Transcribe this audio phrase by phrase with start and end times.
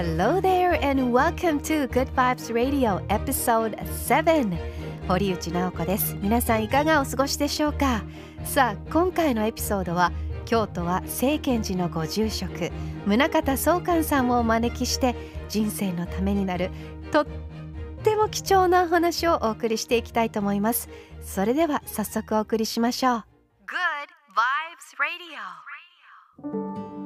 [0.00, 4.56] Hello there and welcome to Good Vibes Radio Episode 7
[5.08, 6.14] 堀内直子です。
[6.22, 8.04] 皆さんいかがお過ごしでしょうか？
[8.44, 10.12] さあ今回のエピソードは
[10.44, 12.70] 京都は聖賢寺のご住職
[13.06, 15.16] 宗像宗寛さんをお招きして
[15.48, 16.70] 人生のためになる
[17.10, 17.26] とっ
[18.04, 20.88] ても貴重なお話をお送りしていきたいと思います。
[21.24, 23.24] それでは早速お送りしましょう。
[23.66, 24.94] Good Vibes
[26.46, 26.97] Radio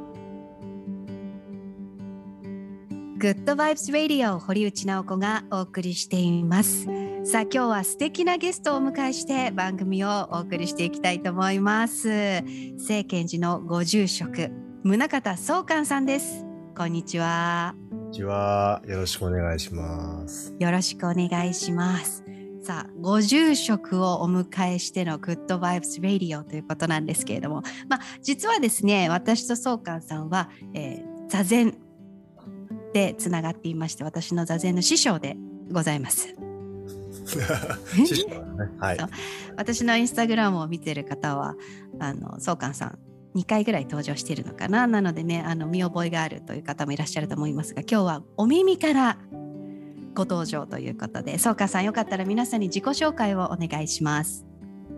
[3.23, 6.87] グッドバイブス Radio 堀内直子がお送りしています。
[7.23, 12.43] さあ今日は素敵なゲストをお迎えして番組をお送りしていきたいと思います。
[12.81, 14.51] 聖賢寺のご住職
[14.83, 16.45] 宗像宗寛さんです。
[16.77, 17.77] こんにちは。
[17.91, 18.83] こんにちは。
[18.89, 20.57] よろしくお願いします。
[20.59, 22.25] よろしくお願いします。
[22.65, 31.79] さあご住職をお迎えしてのグッドバイブス Radio ということなんですけれどもまあ実はですね私と宗寛さんは、えー、座禅
[32.93, 35.37] でつながっていまして私の座禅の師匠で
[35.71, 36.35] ございます。
[38.79, 38.99] はい、
[39.57, 41.55] 私のインスタグラムを見てる方は
[41.99, 42.99] あの宗寛さん
[43.35, 44.87] 2回ぐらい登場しているのかな？
[44.87, 49.19] なのでねあの見覚えがあるという方もいらっしゃると思いますが今日はお耳から
[50.15, 54.45] ご登場ということで宗寛さんよかったら皆さんに自己紹介をお願いします。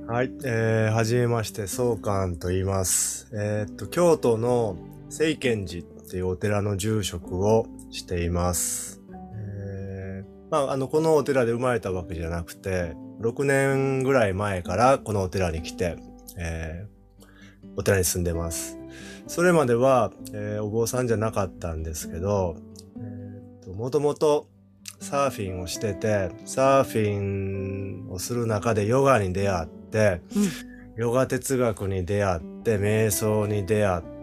[0.06, 3.28] はい、えー、はじめまして宗寛と言います。
[3.32, 4.76] えー、っと京都の
[5.08, 9.00] 聖賢寺っていうお寺の住職をしています。
[9.34, 15.96] えー、まあ、あの、このお寺で生まれたわけじゃなくて、6年ぐらい前からこのお寺に来て、
[16.36, 18.78] えー、お寺に住んでます。
[19.26, 22.56] それまでは、えー、お坊さんじゃなかったんですけど、
[22.98, 24.46] えー、もともと
[25.00, 34.13] サーフィンをしてて、サーフィンをする中でヨガに出会って、うん、ヨガ哲学に出会って、瞑想に出会って、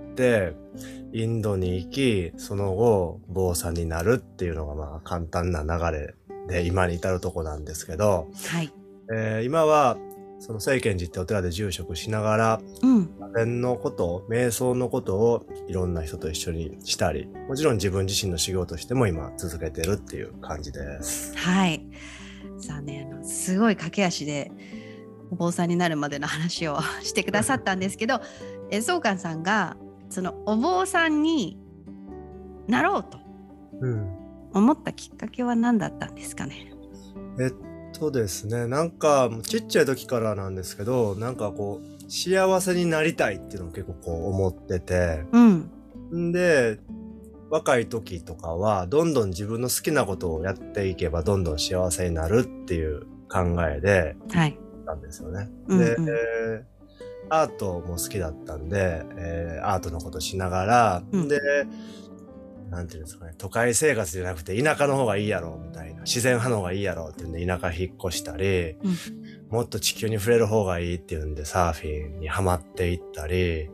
[1.14, 6.16] インドに行き、その後、坊さんになるっていうのがまあ簡単な流れ
[6.48, 8.72] で今に至るとこなんですけど、はい。
[9.14, 9.98] えー、今は、
[10.40, 13.10] その聖賢寺ってお寺で住職しながら、うん。
[13.36, 21.38] 禅のこと、瞑想のことをいろんな人と一緒にしたり、もちろん自分自身の修行としても今続けてるっていう感じです。
[21.38, 21.86] はい。
[22.58, 24.52] さあね、すごい駆け足で、
[25.32, 28.20] お坊さんになるまでの話を してくださったんですけど、
[28.70, 29.78] え宗寛さんが
[30.12, 31.58] そのお坊さんに
[32.68, 33.18] なろうと
[34.54, 36.72] 思ったきっかけは何だったんですかね、
[37.38, 37.54] うん、えっ
[37.94, 46.80] とですねなんかちっちゃい時からなんですけどなんかこう幸せになりたいっていうのを結構こう思ってて、うん、で
[47.50, 55.50] 若い時とかはどんどん自分の好きなことをやっていけばどんどん幸せになるっていう考えで、はい、なんですよね。
[55.70, 56.71] で、うんうん
[57.34, 61.40] アートも好きだったんで、えー、アートのことしながら、うん、で、
[62.70, 66.02] なんていうんですかね、都会生活じゃなくて田舎の方がいいやろ、みたいな。
[66.02, 68.96] 自然派の方がいいやろっていうんで田舎引っ越したり、うん、
[69.50, 73.70] もっと地球に触れる方がいいっていうんでサーフィンにはまっていったり、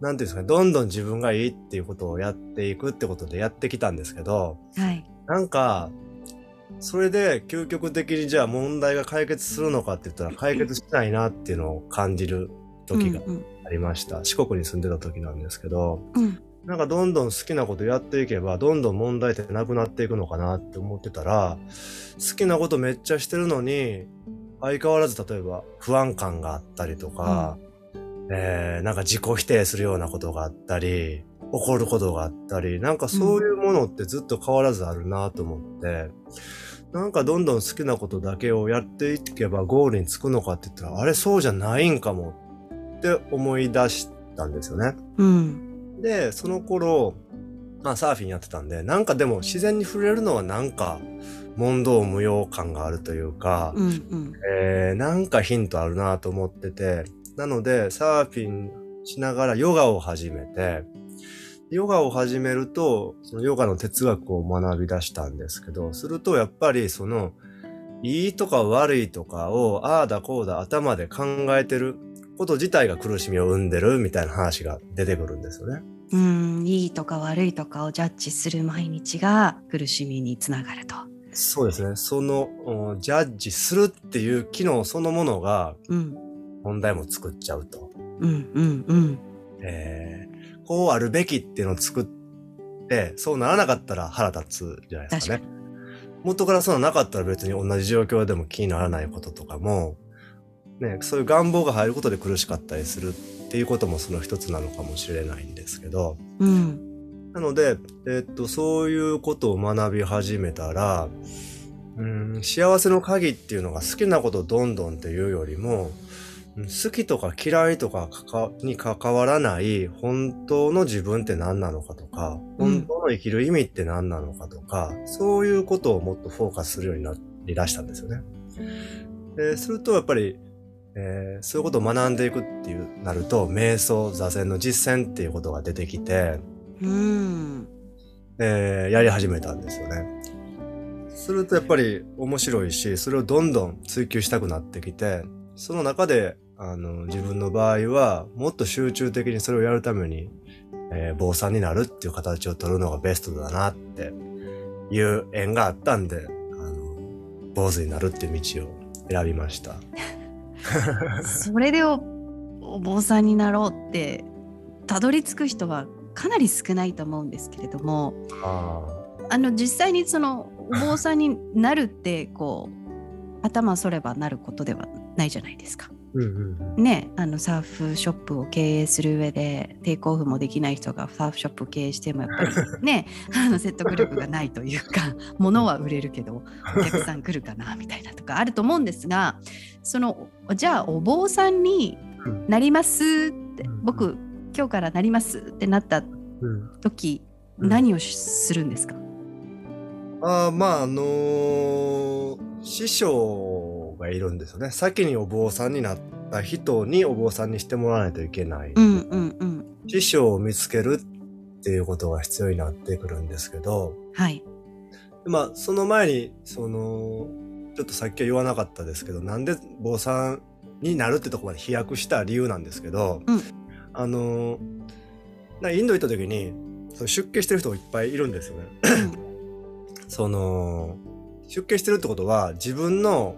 [0.00, 5.90] なんていうんですかね、どんどん自分がいいっていうことをやっていくってことでやってきたんですけど、はい、なんか、
[6.78, 12.50] それで究極的にじゃあ問題が解決するのかって言ったら解決しないなっていうのを感じる
[12.96, 13.20] 時が
[13.64, 21.58] ありました、うんうん、四国に住んでた時なんですけど、うん、なんかどんどん好きなことやっていけばどんどん問題ってなくなっていくのかなって思ってたら
[22.18, 24.06] 好きなことめっちゃしてるのに
[24.60, 27.58] 相変わらず例えば不安感があったりとか、
[27.94, 36.10] うん、えー、なんか自己否定するようなことがあったり怒ることがあったりなんかそういうものってずっと変わらずあるなと思って、
[36.92, 42.34] うん、なんかどんどん好きなことだけをやっていけばゴールに着くのかって言ったらあれそうじゃないんかも
[43.00, 44.94] って思い出したんですよね。
[45.16, 47.14] うん、で、その頃、
[47.82, 51.00] まあサーフィンやってたんで、なんかでも自然に触れるのはなんか
[51.56, 57.04] 問答無用感があるというか、うんうん、えー、なんかヒントあるなと思ってて、
[57.36, 58.70] なのでサーフィン
[59.04, 60.84] しながらヨガを始めて、
[61.70, 67.32] ヨガを始めると、そのヨガの哲学を学び出したんですけど、するとやっぱりその、
[68.02, 71.96] いいとか悪いとかを、ああだこうだ頭で考えてる
[72.40, 75.82] こと自体が苦しみを生んでるみたいな話が出てくるんですよね。
[76.10, 80.94] うん、いいとか悪いとかをジャッジする毎日が苦しみにつながると。
[81.34, 81.96] そうですね。
[81.96, 85.76] そのジャッジするっていう機能そのものが
[86.64, 87.90] 問題も作っちゃうと。
[88.20, 89.18] うんうんうん。
[89.60, 95.42] えー、こうあるべきっていうのを作ってそうならなかったら腹立つじゃないですかね。
[96.24, 99.98] 元からそうなかったら別に同じ状況でも気にならないこととかも
[100.80, 103.12] ね、そういう願望が入ることで苦しかったりするっ
[103.50, 107.76] ていうこともその一つなのかもしれないんですけど、うん、なので、
[108.08, 111.08] えっと、そういうことを学び始めたら、
[111.96, 116.10] うん、幸せの鍵っていうのが好きなことどんどんっていうよりも、うん
[116.56, 118.08] 好きとか嫌いとか
[118.62, 122.80] に関わらない本当の自分って何なのかとか、うん。
[122.80, 127.14] 本当の生きる意味って何なのかとか、そういうことをもっとフォーカスするようにな
[127.46, 128.22] りだしたんですよね。
[129.36, 130.38] でするとやっぱり、
[131.02, 136.38] えーそういうことを学んでいくっていうなると、瞑想、座禅の実践っていうことが出てきて、
[136.82, 137.68] うん
[138.38, 140.04] えーやり始めたんですよね。
[141.08, 145.22] するとやっぱり面白いし、それをどんどん追求したくなってきて、
[145.56, 150.30] その中で、あの、自分の場合は、もっと集中的にそれをやるために、
[150.92, 154.12] えー坊さんになるっていう形を取るのがベストだなって
[154.90, 158.68] いう縁があったんで、あの、坊主になるっていう道を
[159.10, 159.76] 選びました。
[161.24, 162.02] それでお
[162.62, 164.24] お坊さんになろうって
[164.86, 168.82] たどり着く人はかなり少ないと思うんですけれどもあ
[169.30, 172.68] あの実際にそのお坊さんになるってこ
[173.42, 174.86] う頭そればなることでは
[175.16, 175.90] ないじゃないですか。
[176.14, 176.82] うんうんうん。
[176.82, 182.50] ねあのサーフショップを経営する上でテイクオフもできない人がサーフショップを経営してもやっぱり
[182.82, 186.42] ねあの説得力がないというか 物は売れるけど
[186.76, 189.38] お客さん来るかな みたいなとかあると思うんですが
[189.82, 191.96] そのじゃあお坊さんに
[192.48, 193.06] なりますっ
[193.56, 194.16] てうん僕
[194.56, 196.70] 今日からなりますってなったうん。
[196.80, 197.22] 時
[197.58, 197.68] うん。
[197.68, 198.96] 何をしするんですか、
[200.22, 204.70] ああ、まあ、あのー師匠がいるんですよね。
[204.70, 205.98] 先にお坊さんになっ
[206.30, 208.72] た人にお坊さんにしてもらわないといけない。
[208.74, 214.44] うんうんうん師匠を見つけるっていうことが必要になってくるんですけど、はい
[215.26, 217.28] まあ、その前に、その、
[217.74, 220.42] ちょっとさっきは言わなかったですけど、なんで坊さん
[220.80, 223.42] になるってとこまで飛躍した理由なんですけど、うん
[223.92, 224.58] あの
[225.72, 226.52] インド行った時に、
[226.94, 228.64] その出家してる人がいっぱいいるんですよね。
[230.08, 230.96] その、
[231.48, 233.36] 出家してるってことは自分の、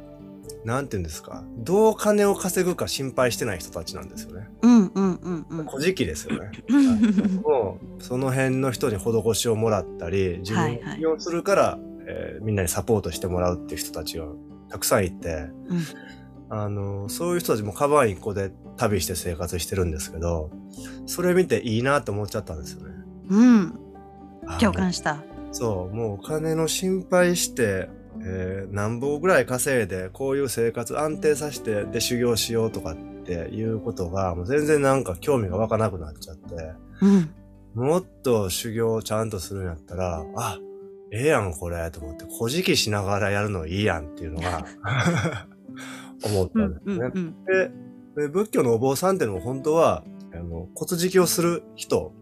[0.64, 4.48] なんて言うんですか、どう金を稼ぐか心配してない人たちなんですよね。
[4.62, 6.50] うんうんうんうん古事記ですよね。
[6.68, 14.26] うんもう、その辺の人に施しをもらったり、自分はいはいをするから、えーみんなにサポートしてもらうっていう人たちが
[14.68, 15.80] たくさんいて、うん
[16.48, 20.50] あの、そういう人たちもカバン一個で旅して生活してるんですけど、
[21.06, 22.94] それ見ていいなと思っちゃったんですよね。
[23.30, 23.78] うん
[24.60, 25.22] 共感した
[25.52, 27.88] そう、もうお金の心配して、
[28.24, 36.42] えー何本ぐらい稼いで、こういう生活安定させて、で修行しようとかっていうことが、もう全然なんか興味が湧かなくなっちゃって、
[37.00, 37.30] うん。
[37.74, 40.58] もっと修行をちゃんとするんやったら、あ、
[41.12, 44.64] ええやんこれ、と思って、古事記しながらやるのいいやんっていうのが、
[46.24, 47.10] 思ったうんんですね。
[47.14, 47.70] うんうんで
[48.14, 50.04] で仏教のお坊さんっていうのも本当は、
[50.34, 52.12] あの、骨敷きをする人、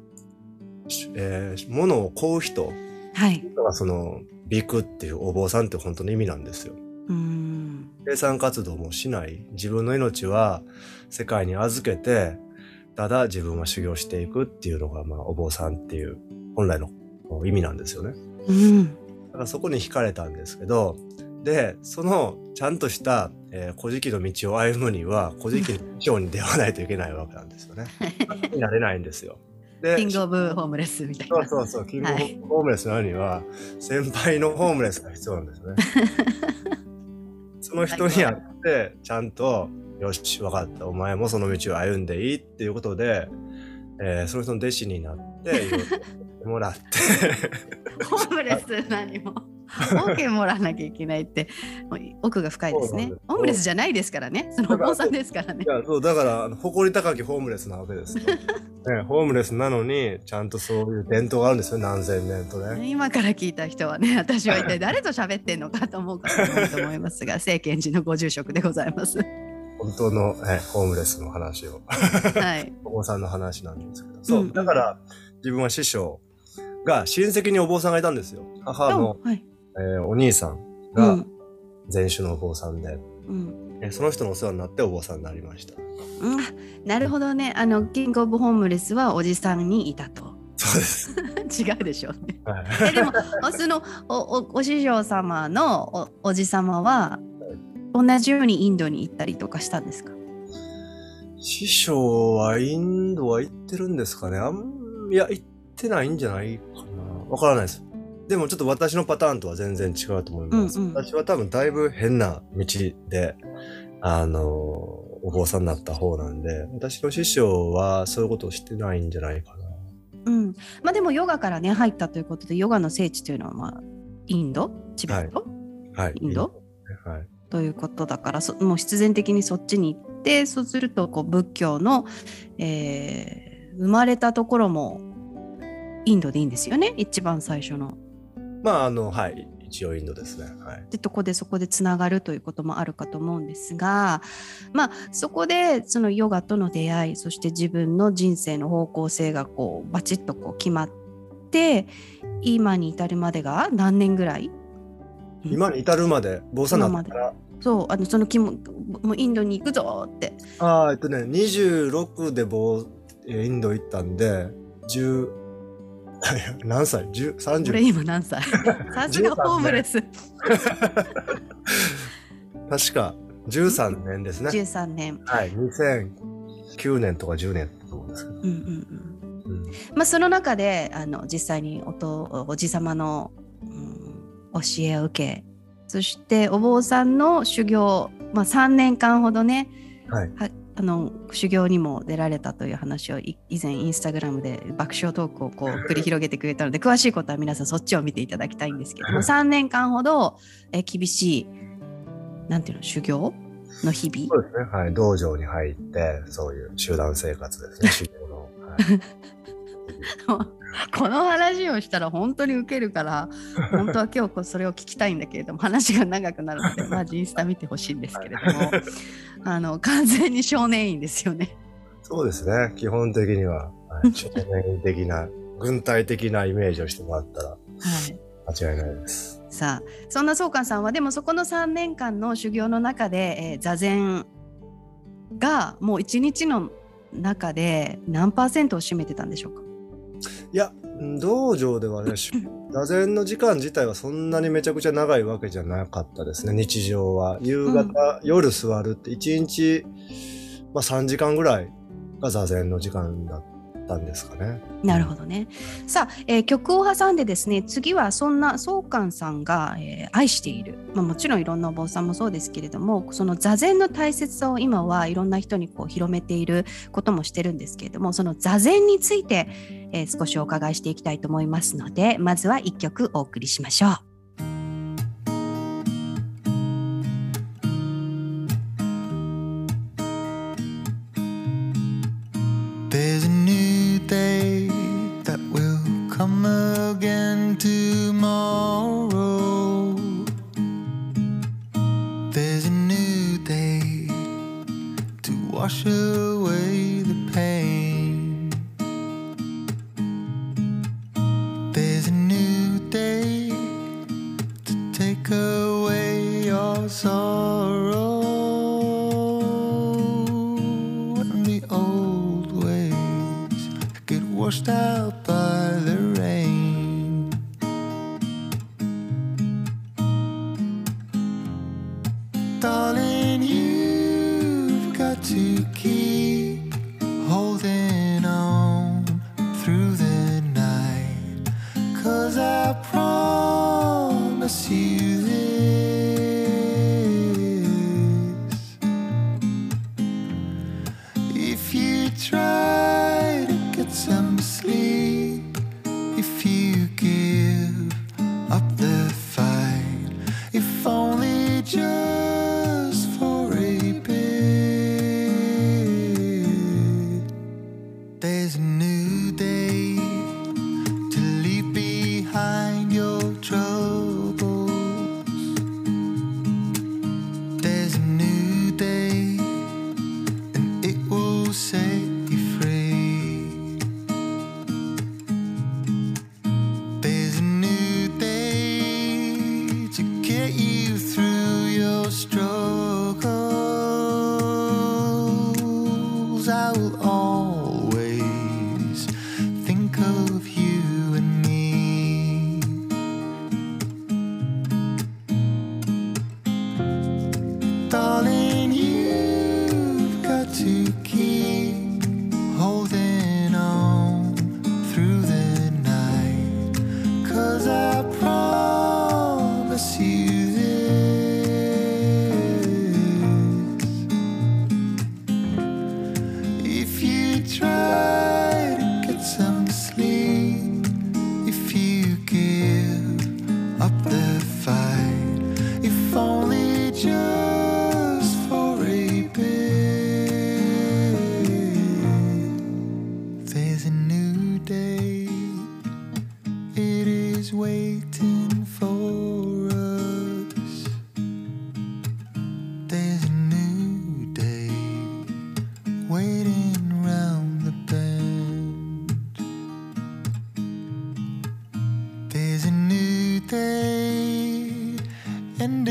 [0.87, 2.73] しえー物を買う人
[3.15, 3.45] はい。
[3.57, 4.21] がその、
[4.51, 6.75] ビクっていうお坊さんって本当の意味なんですよ。
[7.09, 9.47] うん生産活動もしない。
[9.53, 10.63] 自分の命は
[11.09, 12.37] 世界に預けて、
[12.97, 16.19] ただ自分は修行していくっていうのが、まあ、お坊さんっていう
[16.57, 16.91] 本来の
[17.47, 18.13] 意味なんですよね。
[18.49, 18.85] うん
[19.29, 20.97] だからそこに惹かれたんですけど、
[21.45, 27.87] で、そのちゃんとした、えー古事記の道を歩むには、古事記の道に出会わないといけないわけなんですよね。
[28.53, 29.39] になれないんですよ。
[29.81, 31.49] で、キングオブホームレスみたいな。
[31.49, 32.41] そうそうそう、キングオブはい。
[32.43, 33.43] ホームレスなのには、
[33.79, 35.77] 先輩のホームレスが必要なんですよね。
[37.61, 39.69] その人に会って、ちゃんと、
[40.01, 40.87] よし、わかった。
[40.87, 43.29] お前もその道を歩んでいいっていうことで、
[44.03, 45.53] えーその人の弟子になって
[46.45, 46.81] もらって、
[48.05, 49.35] ホームレス何も
[49.71, 51.49] OK もらわなきゃいけないって
[52.23, 58.25] 奥が深いですねホームレスじゃないですからねそのお坊さんですからねそう、だから、誇り高きホームレスなわけですよ。
[58.87, 62.89] ね、ホームレスなのに、ちゃんとそういう伝統があるんですよ、何千年とね。
[62.89, 69.19] 今から聞いた人はね私は一体誰と喋ってんのかと思うかと思うと思いますが 聖賢寺のご住職でございます
[69.79, 71.83] 本当の、えホームレスの話を。
[71.87, 74.19] はい お坊さんの話なんですけど。
[74.23, 74.99] そう、うんだから、
[75.37, 76.21] 自分は師匠
[76.87, 78.45] が、親戚にお坊さんがいたんですよ。
[78.65, 79.45] 母の、はい
[79.81, 80.59] えーお兄さん
[80.95, 81.27] うがん。
[81.89, 83.79] 禅宗のお坊さんで、うん。
[83.83, 85.75] えーその人のお世話になってお坊さんになりました。
[86.21, 86.41] うん。
[86.41, 86.45] あ
[86.85, 87.53] なるほどね。
[87.57, 90.35] あのキングオブホームレスはおじさんにいたと。
[90.57, 91.17] そうです。
[91.63, 92.41] 違うでしょうね。
[92.45, 92.65] はい。
[92.91, 93.13] えでも
[93.47, 97.19] おそのおおお師匠様のおおじ様は
[97.95, 100.13] 同じようにインドに行ったりとかしたんですか？
[101.43, 104.37] 師匠はインドは行ってるんですかね。
[104.37, 105.45] あん、いや、行っ
[105.75, 106.63] てないんじゃないか
[106.97, 107.31] な。
[107.31, 107.83] わからないです。
[108.31, 110.79] でもちょっと私のパターンとは全然違うと思います。
[110.79, 112.65] うんうん私は多分だいぶ変な道
[113.09, 113.35] で、
[114.01, 119.65] あの、お坊さんになった方なんで、私の師匠はそういうことをしてないんじゃないかな。
[120.27, 120.47] うん、
[120.83, 123.83] まあでもヨガからね入ったということでヨガの聖地というのはまあ
[124.29, 124.71] インド？
[124.97, 125.45] チベット、
[125.95, 126.13] はい。
[126.21, 126.63] インド？
[127.05, 127.27] はい。
[127.51, 132.07] ということだからそもう必然的にそっちに行ってそうするとこう仏教の、
[132.59, 135.01] えー生まれたところも
[136.05, 136.93] インドでいいんですよね？
[136.99, 137.97] 一番最初の。
[138.63, 139.49] まあ、あの、はい。
[139.63, 140.47] 一応インドですね。
[140.65, 140.87] はい。
[140.91, 144.21] でとこでそこでつながるということもあるかと思うんですが
[144.73, 150.91] まあそこでそのヨガとの出会いそして自分の人生の方向性がこうバチッとこう決まっ
[151.53, 151.87] て
[152.43, 154.51] 今に至るまでが何年ぐらい？
[155.45, 158.55] 今に至るまで、坊さんになったら、そうあのその気も
[159.03, 162.85] もうインドに行くぞってああ、えっとね、26で坊、
[163.29, 164.49] えーインド行ったんで、
[164.89, 165.29] 10、
[166.65, 167.81] 何歳 ?10、俺 30?
[167.81, 168.43] 今何歳？
[168.93, 170.03] さすがホームレス
[172.69, 173.15] 確か
[173.49, 174.51] 13年ですね。
[174.51, 175.51] 13年はい。
[175.53, 178.41] 2009年とか10年だと思うんですけど。
[178.41, 179.11] うんうんうん
[179.47, 185.45] うんまあその中であの実際におとおじさまの、うん、教えを受け
[185.89, 189.69] そしてお坊さんの修行、まあ、3年間ほどね
[190.09, 190.31] はい。
[190.81, 200.39] あの修行にも出られたという話をい以前インスタグラムで爆笑トークをこう繰り広げてくれたので詳しいことは皆さんそっちを見ていただきたいんですけども3年間ほど
[200.73, 201.47] え厳しい
[202.49, 203.35] なんていうの修行
[203.85, 204.27] の日々？
[204.27, 204.65] そうですね。
[204.73, 204.95] はい。
[204.95, 207.89] 道場に入って、そういう集団生活ですね。
[207.93, 208.37] 修行の。
[208.41, 208.47] は
[208.79, 210.51] い
[210.97, 213.29] この話をしたら本当にウケるから
[213.71, 218.71] 本当は今日それを聞きたいんだけれども話が長くなるので まずインスタ見てほしいんですけれども
[219.45, 221.57] あの完全に少年院ですよね。
[222.03, 222.73] そうですね。
[222.77, 225.29] 基本的には、はい、少年的な、
[225.61, 227.57] 軍隊的なイメージをしてもらったらは
[228.09, 228.21] い
[228.59, 229.43] 間違いないです。
[229.49, 234.27] さあそんな宗寛さんはでもそこの3年間の修行の中で、えー座禅
[235.39, 236.71] がもう一日の
[237.13, 239.63] 中で何パーセントを占めてたんでしょうか？
[240.53, 240.73] いや、
[241.21, 242.33] 道場ではね、し
[242.73, 247.39] 座禅の時間自体はそんなにめちゃくちゃ長いわけじゃなかったですね、日常は。
[247.41, 249.85] 夕方、夜座るって1日、
[250.75, 251.73] まあ3時間ぐらい
[252.21, 253.45] が座禅の時間だっ
[253.91, 254.61] たんですかね。
[254.85, 255.49] なるほどね。
[255.89, 269.49] さあ、えー曲を挟んでですね次はそんな宗寛さんが、えー愛している、まあ、もちろんいろんなお坊さんもそうですけれどもその座禅の大切さを今はいろんな人にこう広めていることもしてるんですけれどもその座禅について、
[269.93, 274.10] えー少しお伺いしていきたいと思いますのでまずは一曲お送りしましょう。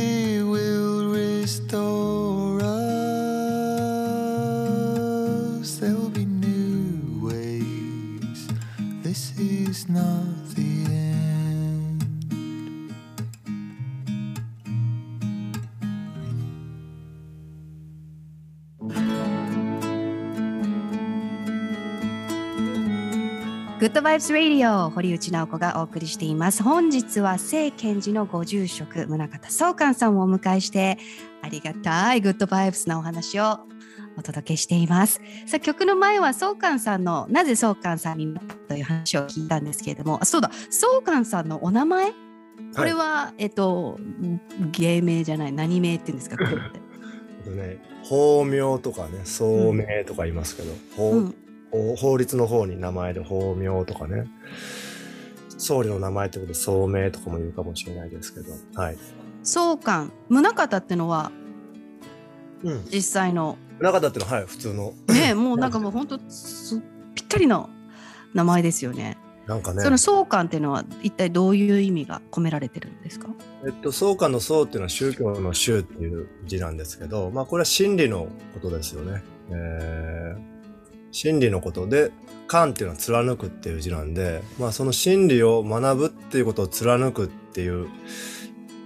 [0.10, 3.00] It will restore us.
[5.80, 8.48] There'll be new ways.
[9.04, 10.29] This is not
[24.00, 26.64] ドバイブス Radio 堀内直子がお送りしています。
[26.64, 30.98] 本日は聖賢寺のご住職宗像宗寛さんをお迎えして
[31.42, 33.60] ありがたいグッドバイブスなお話を
[34.18, 35.20] お届けしています。
[35.48, 40.18] さあ曲の前は宗寛さんのなぜ宗寛さんになったという話を聞いたんですけれども。
[40.22, 40.50] あそうだ。
[40.70, 42.14] 宗寛さんのお名前？
[42.78, 44.00] これは、えっと
[44.72, 45.52] 芸名じゃない。
[45.52, 46.38] 何名って言うんですか？
[46.40, 47.50] これって。
[47.50, 51.26] ね、法名とかね、宗名とか言いますけど、法うん。
[51.28, 51.34] 法
[51.72, 54.28] 法律の方に名前で法名とかね、
[55.58, 58.98] 僧侶の名前ってことで宗名とかも言うかもしれないですけど、はい。
[59.44, 61.32] 宗寛宗像ってのは
[62.64, 62.86] うん。
[62.92, 66.82] 実際の中田っていうのは、はい、普通の、ねえもうなんかもう本当す
[67.16, 67.70] ぴったりの
[68.34, 69.18] 名前ですよね。
[69.48, 73.30] なんかねそ、の相関っていうのは一体どういう意味が込められてるんですか？
[73.66, 79.24] えっと、宗家の宗っていうのは宗教の宗っていう字なんですけど、まあこれは真理のことですよね。
[79.52, 80.59] えー
[81.12, 82.12] 真理のことで、
[82.48, 87.88] 観っていうのは貫くっていう字なんで、まあその真理を学ぶっていうことを貫くっていう、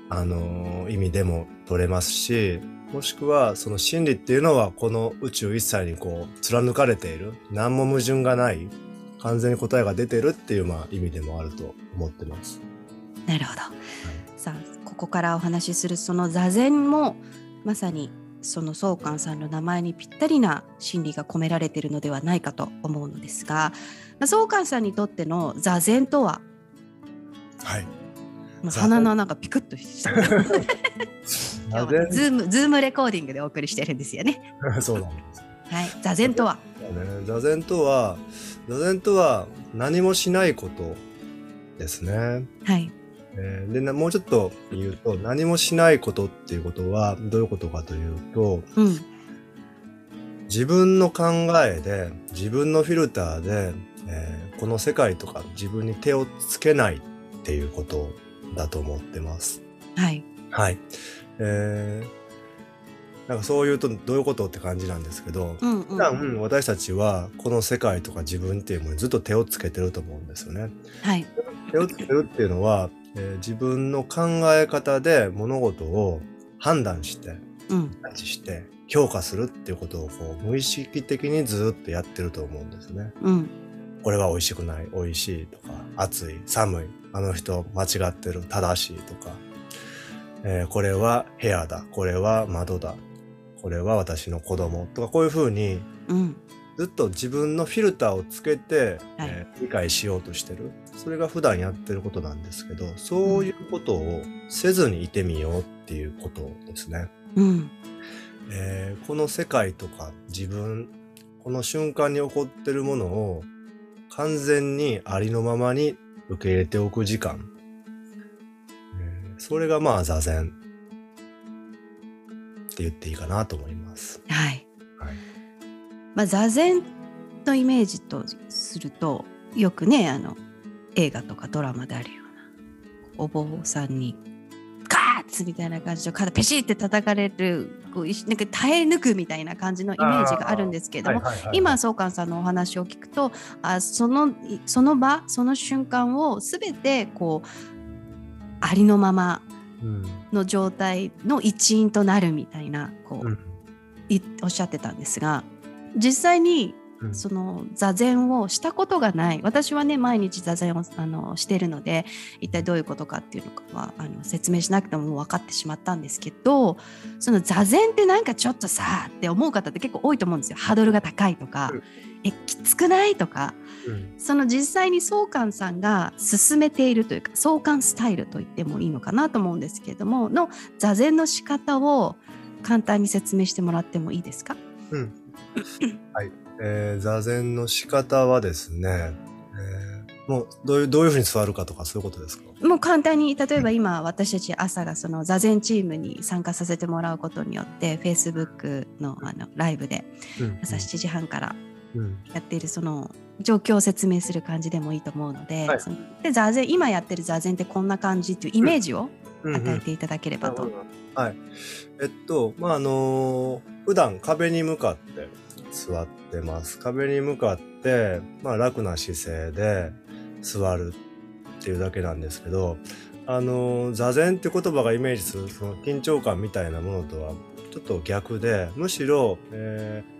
[0.10, 2.60] あのー意味でも取れますし、
[2.92, 8.68] もしくはその真理っていうのはこの宇宙一切にこう貫かれている、何も矛盾がない、
[9.20, 12.60] 完全に答えが出てるっていうまあ意味でもあると思ってます。
[13.26, 13.62] なるほど。
[14.38, 17.16] さあここからお話しするその座禅も
[17.64, 18.12] まさに
[18.44, 23.72] その相関さんの名前にぴったりな真理が込められているのではないかと思うのですが、
[24.20, 26.42] まあ、相関さんにとっての座禅とは、
[27.64, 27.84] はい。
[28.62, 30.12] まあ、座禅鼻のなんかピクッとした。
[30.14, 34.56] ズームズームレコーディングでお送りしてるんですよね。
[34.82, 35.42] そうなんです。
[35.74, 36.58] はい、座禅とは？
[36.82, 38.18] ね、座禅とは
[38.68, 40.96] 座禅とは何もしないこと
[41.80, 42.46] ですね。
[42.66, 42.92] はい。
[43.38, 49.00] えーでなもうちょっと言うと何もしないことっていうことはどういうことかというとうん。
[50.46, 51.24] 自分の考
[51.66, 53.74] えで自分のフィルターで、
[54.08, 57.00] えーこの世界とか自分に手をつけないっ
[57.44, 58.12] ていうこと
[58.56, 59.62] だと思ってます。
[59.98, 60.24] はい。
[60.52, 60.78] はい。
[61.40, 62.24] えー
[63.28, 70.70] なんかそう言うとどういうことって感じなんですけど、うんうん普段私たちはこの世界とか自分っていうものにずっと手をつけてると思うんですよね。
[71.02, 71.26] はい。
[71.72, 74.22] 手をつけるっていうのは、えー自分の考
[74.54, 76.22] え方で物事を
[76.60, 77.38] 判断して、
[77.70, 77.92] うん。
[77.92, 83.12] ジャッジして、評価するっていうことをこう無意識的にずっとやってると思うんですね。
[83.22, 83.50] うん。
[84.04, 89.36] これは美味しくない、美味しいとか、暑い、寒い、あの人間違ってる、正しいとか、
[90.44, 92.96] えーこれは部屋だ、これは窓だ、
[93.62, 96.36] これは私の子供とか、こういうふうにうん。
[96.78, 100.72] ずっと自分のフィルターをつけて、はいえー理解しようとしてる。
[100.98, 107.08] それが普段やってることなんですけど、そういうことをせずにいてみようっていうことですね。
[107.36, 107.72] うん。
[108.52, 110.90] えーこの世界とか自分、
[111.44, 113.44] この瞬間に起こってるものを
[114.10, 115.96] 完全にありのままに
[116.30, 117.46] 受け入れておく時間。
[119.00, 120.52] えーそれがまあ座禅
[122.72, 124.22] って言っていいかなと思います。
[124.28, 124.48] はい。
[124.48, 124.63] はい。
[126.16, 126.82] まあ、座禅
[127.46, 130.38] のイメージとするとよくねあの
[130.96, 134.16] 映画とかドラマであるようなお坊さんに
[134.88, 147.48] ガーッツみたいな感じで肩ペシって叩かれるこうなんか耐え抜くみたいな感じのイメージがあるんですけれども、はいはいはい今宗寛さんのお話を聞くとあそのいその場その瞬間を全てこう
[148.62, 149.42] ありのまま
[149.84, 150.06] うん。
[150.32, 153.40] の状態の一員となるみたいなこう、うん。
[154.10, 155.44] いおっしゃってたんですが
[155.96, 157.14] 実際にうん。
[157.14, 159.42] その座禅をしたことがない。
[159.44, 162.06] 私はね毎日座禅をあのしてるので
[162.40, 166.78] 一体どういうことかっていうのかはあの説明しなくてももう分かってしまったんですけど
[167.20, 170.58] その座禅ってなんかちょっとさって思う方って結構多いと思うんですよ。
[170.58, 171.84] ハードルが高いとか、うん。
[172.24, 173.54] えきつくないとか
[173.86, 174.14] うん。
[174.18, 182.16] その実際に宗寛さんが進めているというか宗寛スタイルと言ってもいいのかなと思うんですけれどもの座禅の仕方を
[182.62, 184.56] 簡単に説明してもらってもいいですか？
[184.92, 185.14] うん
[186.14, 189.14] はい、えー座禅の仕方はですね、
[189.58, 192.46] えーもうどういうどういうふうに座るかとかそういうことですか？
[192.66, 200.06] もう簡単に例えば今私たち朝がその座禅チームに参加させてもらうことによって Facebook のあのライブで
[200.40, 200.60] うん。
[200.64, 201.56] 朝7時半から
[201.94, 202.18] うん。
[202.34, 203.12] やっているその
[203.42, 205.80] 状況を説明する感じでもいいと思うので,、はい。
[206.24, 209.10] で座禅今やってる座禅ってこんな感じっていうイメージを
[209.44, 209.56] うん。
[209.56, 209.62] うん。
[209.62, 210.72] 与えていただければと。
[211.16, 211.36] はい。
[212.02, 215.28] えっと、まあ、あの普段壁に向かって
[215.74, 216.80] 座ってます。
[216.80, 219.92] 壁に向かって、まあ、楽な姿勢で
[220.42, 220.94] 座る
[221.60, 222.78] っていうだけなんですけど、
[223.26, 227.34] あの座禅って言葉がイメージするその緊張感みたいなものとは
[227.72, 230.14] ちょっと逆で、むしろ、えー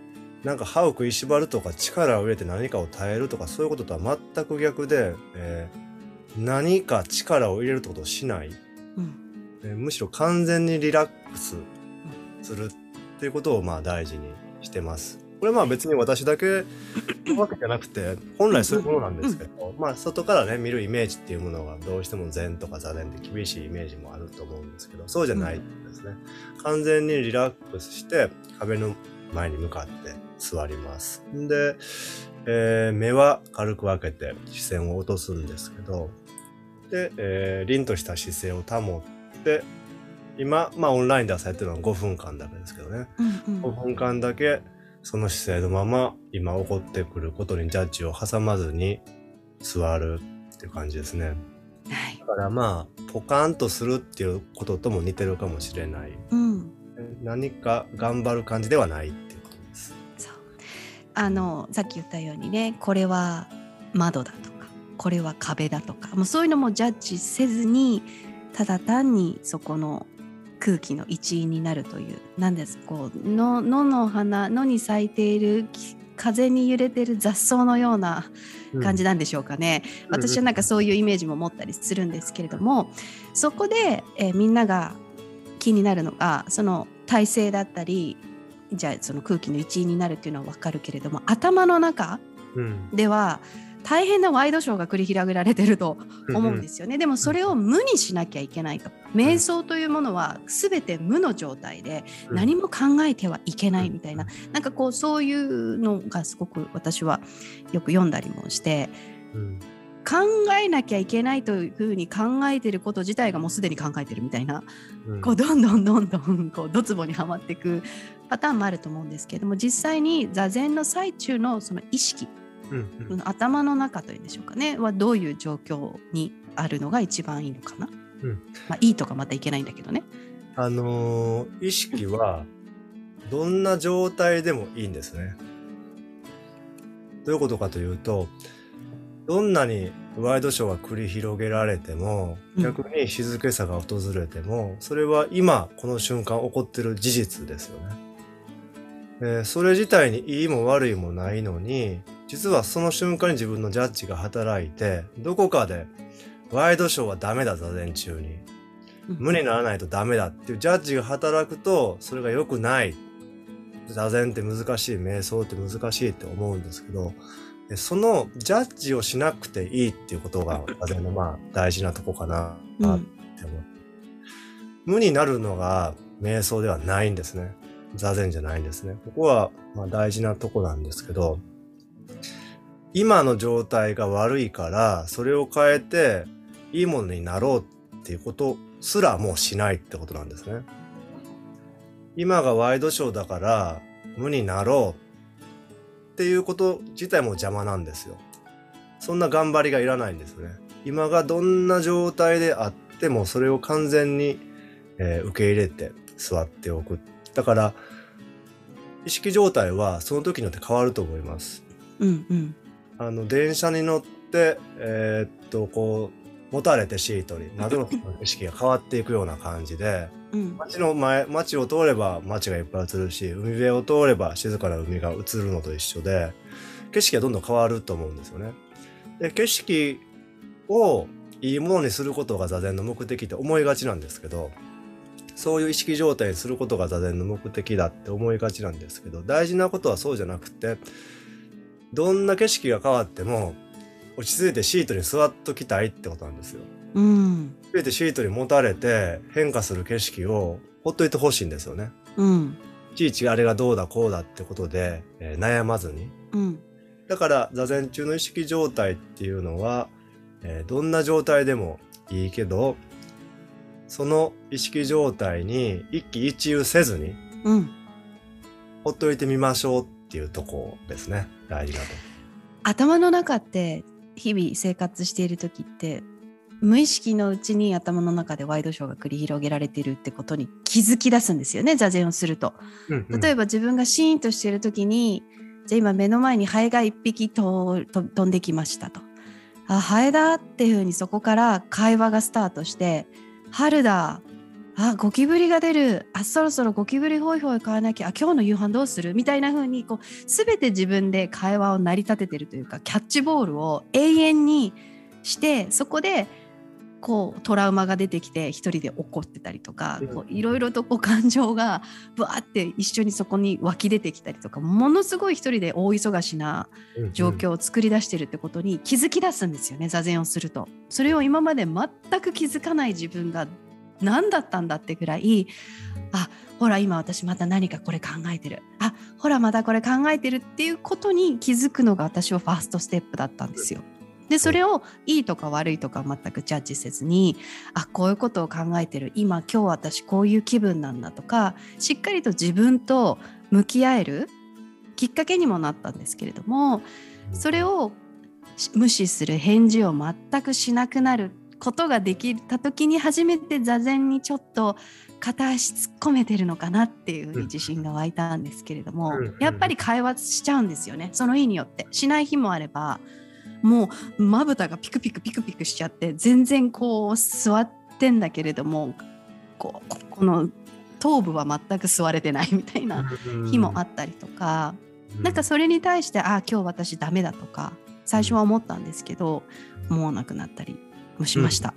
[0.44, 5.84] なんか歯を食いしばるとか力を入れて何かを耐えるとかそういうこととは全く逆で、えー
[6.36, 8.48] 何か力を入れるってことをしない。
[8.48, 8.50] う
[9.00, 9.14] ん
[9.62, 11.56] えーむしろ完全にリラックス
[12.42, 12.68] するっ
[13.20, 14.28] ていうことをまあ大事に
[14.60, 15.23] してます。
[15.44, 16.64] これまあ別に私だけ
[17.26, 26.14] のわけじゃなくて本来そういうものなんですけど、まあ外からね見るイメージっていうものがどうしても禅とか座禅って厳しいイメージもあると思うんですけどそうじゃないんですね。
[26.62, 28.94] 完全にリラックスして壁の
[29.34, 31.22] 前に向かって座ります。
[31.34, 31.76] で、
[32.46, 36.08] えー目は軽く開けて視線を落とすんですけど
[36.90, 39.02] で、えー凛とした姿勢を保
[39.36, 39.62] って
[40.38, 43.08] 今、まあオンラインで朝やってるのは5分間だけですけどね。
[43.18, 44.62] うんうん5分間だけ
[45.04, 49.00] その姿勢のまま今起こってくることにジャッジを挟まずに
[49.60, 50.18] 座る
[50.54, 51.28] っていう感じですね。
[51.28, 56.12] はいだからまあポカンとするっていうこととも似てるかもしれない。
[56.30, 56.70] うん
[57.22, 59.94] 何か頑張る感じではないっていうことです。
[60.16, 60.32] そう
[61.12, 63.46] あのさっき言ったようにねこれは
[63.92, 68.02] 窓だとかこれは壁だとかもうそういうのもジャッジせずに
[68.54, 70.06] ただ単にそこの
[70.60, 78.24] 空気の一員になるという何ですこう野野の花野に咲いているき風に揺れてる雑草のような
[78.82, 80.22] 感じなんでしょうかね、うん。
[80.22, 82.90] 私はなんかそういうイメージも持ったりするんですけれども
[83.32, 84.94] そこで、えーみんなが
[85.58, 88.16] 気になるのがその体勢だったり
[88.72, 92.20] じゃあその空気の一員になるっていうのは分かるけれども頭の中
[92.54, 92.90] うん。
[92.92, 93.40] では
[93.84, 95.98] 大変なワイドショーが繰り広げられてると
[96.34, 96.98] 思うんですよね。
[96.98, 98.90] でもそれを無にしなきゃいけないと。
[99.14, 102.36] 瞑想というものは全て無の状態でうん。
[102.36, 107.20] 何も考えてはいけないみたいな、なんかこうそういうのがすごく私は
[107.72, 108.88] よく読んだりもして、
[109.34, 109.60] うん。
[110.06, 110.16] 考
[110.60, 114.62] えなきゃいけないというふうに考えてること自体がもうすでに考えてるみたいな、
[115.06, 115.20] うん。
[115.20, 117.82] こうどんどんどんどんこうドツボにはまっていく
[118.28, 122.28] パターンもあると思うんですけれども実際に座禅の最中のその意識
[122.70, 127.88] うんうん頭の中というんでしょうかねはどういう状況にあるのが一番いいのかな、
[128.22, 128.30] うん
[128.68, 130.02] まあ、いいとかまたいけないんだけどね。
[130.56, 132.44] あのー意識は
[133.30, 135.36] どんな状態でもいいんですね。
[137.24, 138.28] どういうことかというと、
[139.26, 147.96] どんなにワイドショーが繰り広げられても、うん逆に静けさが訪れても、それは今この瞬間起こってる事実ですよね。
[149.20, 155.86] えーそれ自体にいいも悪いもないのに、実はその瞬間に自分のジャッジが働いて、どこかで
[156.50, 158.38] ワイドショーはダメだ、座禅中に。
[159.06, 162.94] 無にならないとダメだっていうジャッジが働くと、それが良くない。
[163.88, 167.12] 座禅って難しい、瞑想って難しいって思うんですけど、
[167.68, 173.64] でそのジャッジをしなくていいっていうことが 座禅のまあ大事なとこかなうんって思う。
[174.86, 177.54] 無になるのが瞑想ではないんですね。
[177.94, 178.96] 座禅じゃないんですね。
[179.04, 181.38] ここはまあ大事なとこなんですけど、
[182.92, 186.24] 今の状態が悪いから、それを変えて
[186.72, 190.62] いいものになろうっていうことすらもうしないってことなんですね。
[192.16, 193.80] 今がワイドショーだから
[194.16, 198.16] 無になろうっていうこと自体も邪魔なんですよ。
[199.00, 200.50] そんな頑張りがいらないんですね。
[200.84, 204.38] 今がどんな状態であってもそれを完全に、
[204.98, 207.00] えー受け入れて座っておく。
[207.34, 207.74] だから
[209.04, 211.63] 意識状態はその時によって変わると思います。
[211.98, 212.54] うんうん
[212.96, 216.10] あの電車に乗ってえーっとこ
[216.50, 226.32] う持たれてシートに窓の景色が変わっていくような感じでうん街の前街を通れば街がいっぱい映るし海辺を通れば静かな海が映るのと一緒で
[226.92, 228.52] 景色がどんどん変わると思うんですよね。
[229.18, 230.00] で景色
[230.68, 231.06] を
[231.40, 234.50] いいものにすることが座禅の目的って思いがちなんですけど
[235.34, 240.78] そういう意識状態にすることが座禅の目的だって思いがちなんですけど大事なことはそうじゃなくて
[241.94, 243.54] どんな景色が変わっても
[244.16, 246.60] 落ち着いてシートに座っときたいってことなんですよ。
[246.94, 251.90] うん全てシートに持たれて変化する景色をほっといてほしいんですよね。
[252.16, 252.58] うん
[252.92, 256.08] いちいちあれがどうだこうだってことで、えー悩まずに。
[256.32, 256.58] うん
[257.08, 259.88] だから座禅中の意識状態っていうのは
[260.42, 261.80] えーどんな状態でも
[262.10, 262.76] いいけど、
[263.88, 267.70] その意識状態に一喜一憂せずに、うん
[268.84, 271.26] ほっといてみましょうっていうとこですね。
[271.48, 271.86] 大事だと。
[272.62, 273.84] 頭の中って
[274.16, 276.02] 日々生活している時って
[276.60, 282.54] 無意識のうちに頭の中でワイドショーが繰り広げられているってことに気づき出すんですよね座禅をすると。
[282.88, 285.22] 例えば、ば自分がシーンとしている時に
[285.66, 289.00] じゃあ今目の前にハエが一匹とと飛んできましたと。
[289.66, 293.06] あハエだっていうふうにそこから会話がスタートして
[293.50, 294.20] 春だ
[294.76, 296.06] あゴキブリが出る。
[296.12, 298.08] あそろそろゴキブリホイホイ買わなきゃ。
[298.08, 299.14] あ今日の夕飯どうする？
[299.14, 304.72] みたいな風にこう全て自分で会話を成り立ててるというかキャッチボールを永遠に
[305.22, 306.26] してそこで
[307.00, 311.82] こうトラウマが出てきて一人で怒ってたりとかいろいろとこう感情が
[312.16, 316.66] ぶわーって一緒にそこに湧き出てきたりとかものすごい一人で大忙しな
[317.12, 320.66] 状況を作り出してるってことに気づき出すんですよね座禅をすると。
[320.88, 321.88] それを今まで全
[322.22, 323.46] く気づかない自分が
[324.04, 325.48] 何だったんだってぐらい
[326.12, 328.62] あほら今私また何かこれ考えてる。
[328.78, 333.80] あほらまたこれ考えてるっていうことに気づくのが私はファーストステップだったんですよ。
[334.28, 337.36] でそれをいいとか悪いとか全くジャッジせずに
[337.74, 339.12] あこういうことを考えてる。
[339.14, 343.18] 今今日私こういう気分なんだとかしっかりと自分と
[343.50, 344.28] 向き合える
[344.96, 346.82] きっかけにもなったんですけれども
[347.32, 347.92] それを
[348.56, 354.76] し無視する返事を全くしなくなることができた時に初めて座禅にちょっと
[355.20, 359.26] 片足突っ込めてるのかなっていうふうに自信が湧いたんですけれども、うん。
[359.26, 361.10] うんやっぱり会話しちゃうんですよね。
[361.12, 361.86] その日によって。
[361.90, 363.00] しない日もあれば
[363.62, 363.88] も
[364.18, 368.94] うまぶたがピクピクピクピクしちゃって全然こう座ってんだけれども
[369.58, 370.50] こうここの
[371.00, 373.10] 頭部は全く座れてないみたいな
[373.50, 374.74] 日もあったりとか、
[375.22, 377.72] なんかそれに対してあ今日私ダメだとか
[378.04, 379.42] 最初は思ったんですけど
[379.90, 380.78] 思わなくなったり
[381.18, 381.74] もしました。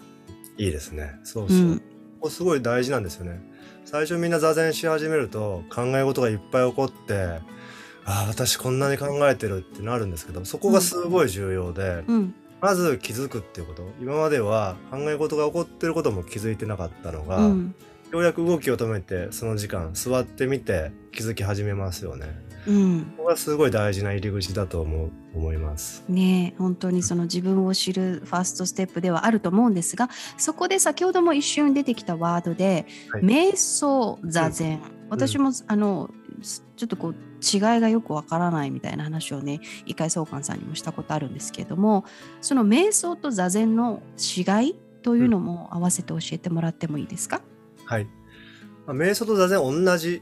[0.57, 1.19] いいですね。
[1.23, 1.57] そうそう。
[1.57, 1.81] うん
[2.19, 3.39] ここすごい大事なんですよね。
[3.85, 7.39] 最初みんな座禅し始めると考え事がいっぱい起こって、
[8.05, 13.87] ああ、私こんなに考えてるってなるんですけど、そこがすごい重要で、うんまず気づくっていうこと。
[14.01, 17.75] 今までは考え事が起こってることも気づいてなかったのが、うん
[18.11, 22.25] ようやく動きを止めて、その時間座ってみて気づき始めますよね。
[22.67, 26.03] うんここがすごい大事な入り口だと思う思います。
[26.09, 36.09] ねえ本当にその自分を知るファーストステップではあると思うんですがそこで先ほども一瞬出てきたワードで、はい瞑想座禅、私も、あの
[36.75, 42.05] ちょっとこう違いがよくわからないみたいな話をね一回総監さんにもしたことあるんですけれども
[42.41, 47.41] その瞑想と座禅の違いというのも合わせて教えてもらってもいいですか、
[47.85, 48.05] はい。
[48.85, 50.21] まあ瞑想と座禅同じ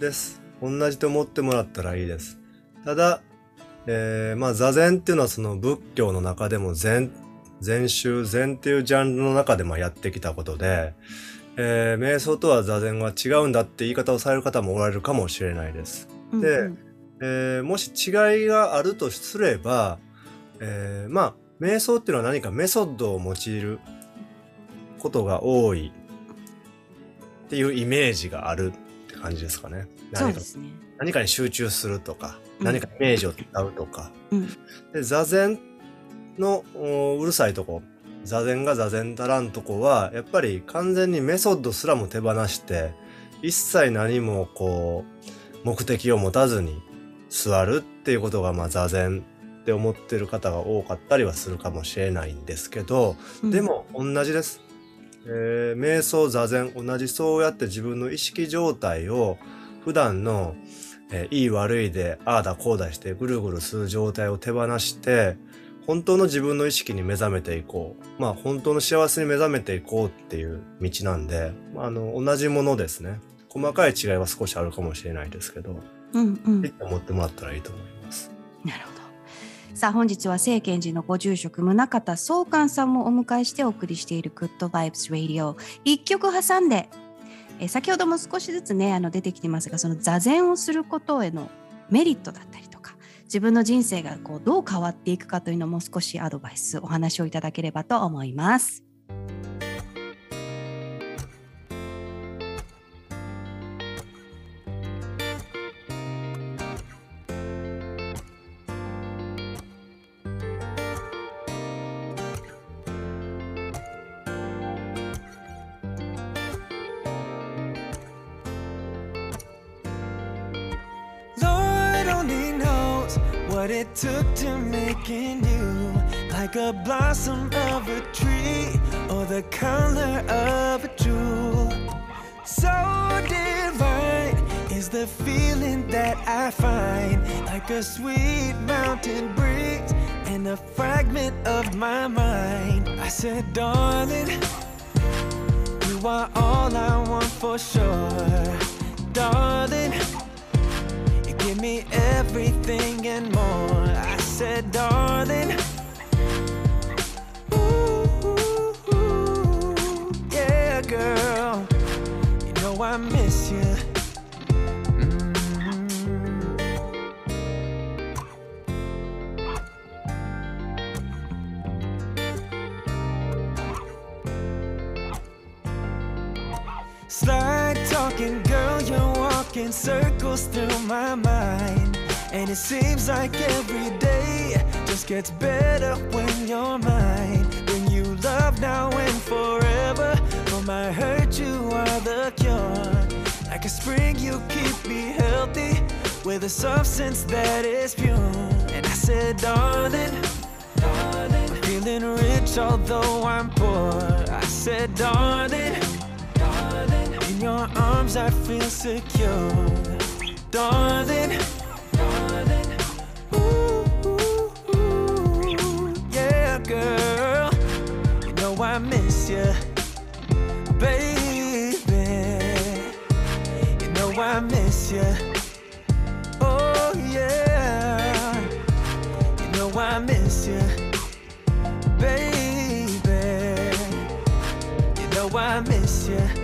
[0.00, 0.41] です。
[0.62, 2.38] 同じと思ってもらったらいいです。
[2.84, 3.20] ただ、
[3.86, 7.10] えーまあ座禅っていうのはその仏教の中でも禅、
[7.60, 10.94] 禅宗、禅っていうジャンルの中でもやってきたことで、
[11.56, 16.08] えー瞑想とは座禅は違うんだって言い方をされる方もおられるかもしれないです。
[16.32, 16.78] でうんうん
[17.20, 19.98] えーもし違いがあるとすれば、
[20.60, 23.78] えーまあ瞑想っていうのは何かメソッドを用いる
[24.98, 25.92] ことが多い
[27.46, 29.86] っていうイメージがあるって感じですかね。
[30.12, 30.46] 何かね。
[30.98, 34.12] 何かに集中するとか、うん何かイメージを使うとか。
[34.30, 34.48] うん
[34.92, 35.58] で座禅
[36.38, 37.82] のおうるさいとこ
[38.24, 42.94] 座禅が座禅たらんとこはやっぱり完全にメソッドすらも手放して
[43.42, 45.04] 一切何もこ
[45.64, 46.80] う目的を持たずに
[47.28, 49.24] 座るっていうことがまあ座禅
[49.62, 54.60] って思ってる方が多かったりはするかもしれないんですけど、うんでも同じです。
[55.26, 59.38] えー瞑想座禅同じそうやって自分の意識状態を
[59.84, 60.54] 普段の、
[61.10, 65.36] えーいい悪いでああだこうだしてぐるぐるする状態を手放して
[65.86, 75.76] 本当の自分の意識に目覚めていこうまあ本当の幸せに目覚めていこうっていう道なんで、まあ、あの同じものですね細かい違いは少しあるかもしれないですけど
[76.12, 78.30] うんうんって思ってもらったらいいと思います。
[78.64, 79.02] なるほど。
[79.74, 86.88] さあ本日は聖賢寺のご住職宗像宗寛さんもお迎えしてお送りしている Good Vibes Radio 一曲挟んで
[87.62, 91.48] え先ほども少しずつねあの出てきてますがその座禅をすることへの
[91.90, 98.91] メリットだったりとか自分の人生がこうどう変わっていくかというのも少しアドバイスお話をいただければと思います。
[123.94, 125.92] Took to making you
[126.30, 131.70] like a blossom of a tree or the color of a jewel.
[132.44, 132.70] So
[133.28, 134.36] divine
[134.70, 139.92] is the feeling that I find like a sweet mountain breeze
[140.26, 142.88] and a fragment of my mind.
[142.88, 144.28] I said, darling,
[145.88, 148.58] you are all I want for sure,
[149.12, 149.92] darling.
[151.44, 153.84] Give me everything and more.
[153.84, 155.50] I said, darling.
[157.52, 158.38] Ooh,
[160.30, 161.66] yeah, girl.
[162.46, 163.76] You know I miss you.
[165.00, 165.34] Mm.
[177.08, 181.98] Slide talking, girl, you're walking circles through my mind.
[182.32, 187.44] And it seems like every day just gets better when you're mine.
[187.66, 190.16] When you love now and forever.
[190.46, 193.50] For my hurt, you are the cure.
[193.50, 195.82] Like a spring, you keep me healthy
[196.24, 198.32] with a substance that is pure.
[198.72, 200.14] And I said, darling,
[200.76, 204.24] darling, I'm feeling rich although I'm poor.
[204.30, 205.91] I said, darling, darling, in
[207.42, 209.50] your arms I feel secure,
[210.52, 211.32] darling.
[213.34, 213.84] ooh,
[216.12, 217.50] yeah, girl,
[218.24, 219.52] you know I miss you,
[220.78, 221.76] baby.
[223.80, 225.04] You know I miss you.
[226.40, 228.40] Oh yeah,
[229.40, 230.62] you know I miss you,
[231.98, 233.76] baby.
[235.00, 236.41] You know I miss you.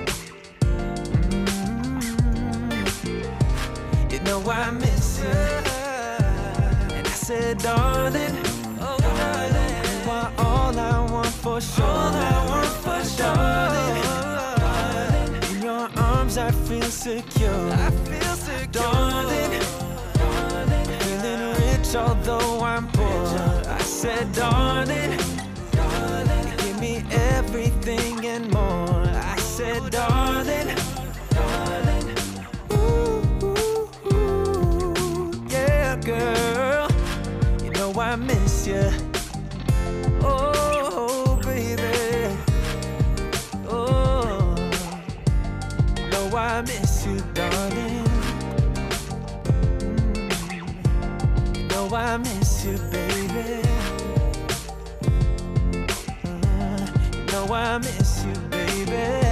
[4.48, 5.26] Know I miss you.
[5.28, 8.34] And I said, darling,
[8.80, 11.84] oh darling, you are all I want for sure.
[11.84, 13.26] All I want for sure.
[14.56, 17.70] Darling, in your arms I feel secure.
[17.72, 18.72] I feel secure.
[18.72, 19.60] Darling,
[20.14, 23.26] darling, feeling rich although I'm poor.
[23.68, 25.27] I said, darling, darling,
[40.22, 42.36] Oh, baby,
[43.66, 44.54] oh,
[46.36, 48.04] I miss you, darling.
[49.78, 50.38] Mm,
[51.94, 53.62] I miss you, baby.
[56.26, 56.86] Uh,
[57.50, 59.27] I miss you, baby.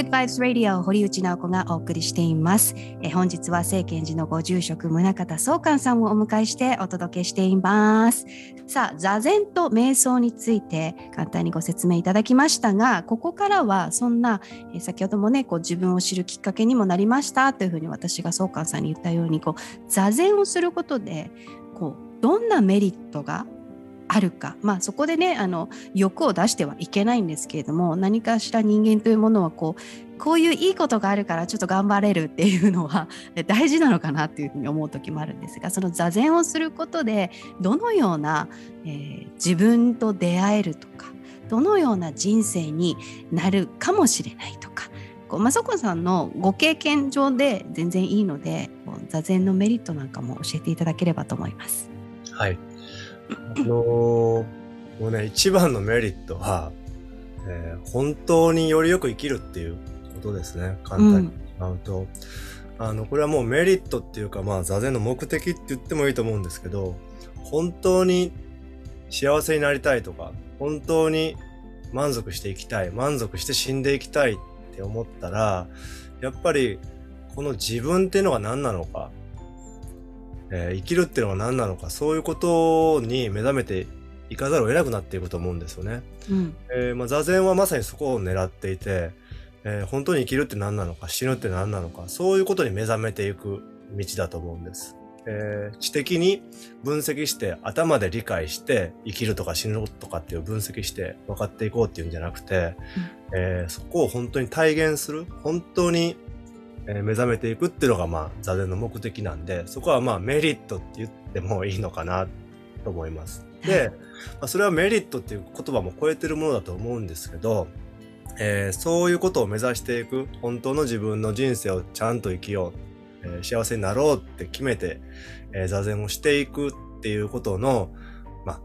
[0.00, 2.74] Good Vibes Radio 堀内直子がお送りしています。
[3.02, 8.24] え本日は聖賢寺のご住職宗方総監さんをお迎えしてお届けしています。
[8.66, 14.40] さあ座禅と瞑想について簡単にご説明いただきましたが、ここからはそんな、
[14.74, 21.30] え先ほどもねこう自分を知るきっかけにもなりましたというふうに私が総監さんに言ったようにこう座禅をすることで
[21.74, 23.44] こうどんなメリットが
[24.12, 33.08] あるか、まあ、そこでねあの欲を出してはいけないんですけれども何かしら人間というものはこうこういういいことがあるからちょっと頑張れるっていうのは
[33.46, 38.48] 大事なのかなっていうふうに思う時もあるんですがその座禅をすることでどのような、
[38.84, 41.06] えー自分と出会えるとか
[41.48, 42.98] どのような人生に
[43.32, 44.90] なるかもしれないとか
[45.28, 48.68] こう雅子さんのご経験上で全然いいので
[49.08, 51.90] 座禅のメリットなんかも教えていただければと思います。
[52.32, 52.58] はい。
[53.30, 54.44] あのー
[55.00, 56.72] もうね、一番のメリットは、
[57.48, 59.76] えー本当によりよく生きるっていう
[60.14, 60.78] ことですね。
[60.84, 62.06] 簡単に言ってしまうと。
[62.78, 66.96] あの、これはもうメリットっていうか、まあ、座禅の目的って言ってもいいと思うんですけど、
[67.36, 68.32] 本当に
[69.10, 71.36] 幸せになりたいとか、本当に
[71.92, 74.36] 満足していきたい、満足して死んでいきたいっ
[74.74, 75.66] て思ったら、
[76.20, 76.78] やっぱり、
[77.34, 79.10] この自分っていうのが何なのか、
[80.50, 83.86] えー生きるっていうのは何なのか、そういうことに目覚めて
[84.28, 86.02] いかざるを得なくなっていくと思うんですよね。
[86.30, 89.10] うんえーまあ、座禅はまさにそこを狙っていて、
[89.64, 93.62] えー本当に生きるって何なのか、死ぬって何なのか、そういうことに目覚めていく
[93.96, 94.96] 道だと思うんです。
[95.26, 96.42] えー知的に
[96.82, 102.74] 分析して、頭で理解して、生きるとか死ぬとかっていう分析して分かっていこうっていうんじゃなくて、
[103.36, 106.16] えーそこを本当に体現する、本当に、
[106.90, 112.28] えー目覚めていくっていうのが、まあ、座禅の目的なんで、そこはまあメリットって言ってもいいのかなっ
[112.82, 113.46] と思います。
[113.64, 113.92] で、
[114.40, 117.68] まあ、それはメリットっていう言葉も超えてるものだと思うんですけど、
[118.38, 122.72] えーそういうことを目指していく、本当の自分の人生をちゃんと生きよ
[123.22, 125.00] う、えー幸せになろうって決めて、
[125.52, 126.72] えー座禅をしていくっ
[127.02, 127.90] ていうことの、
[128.44, 128.60] まあ、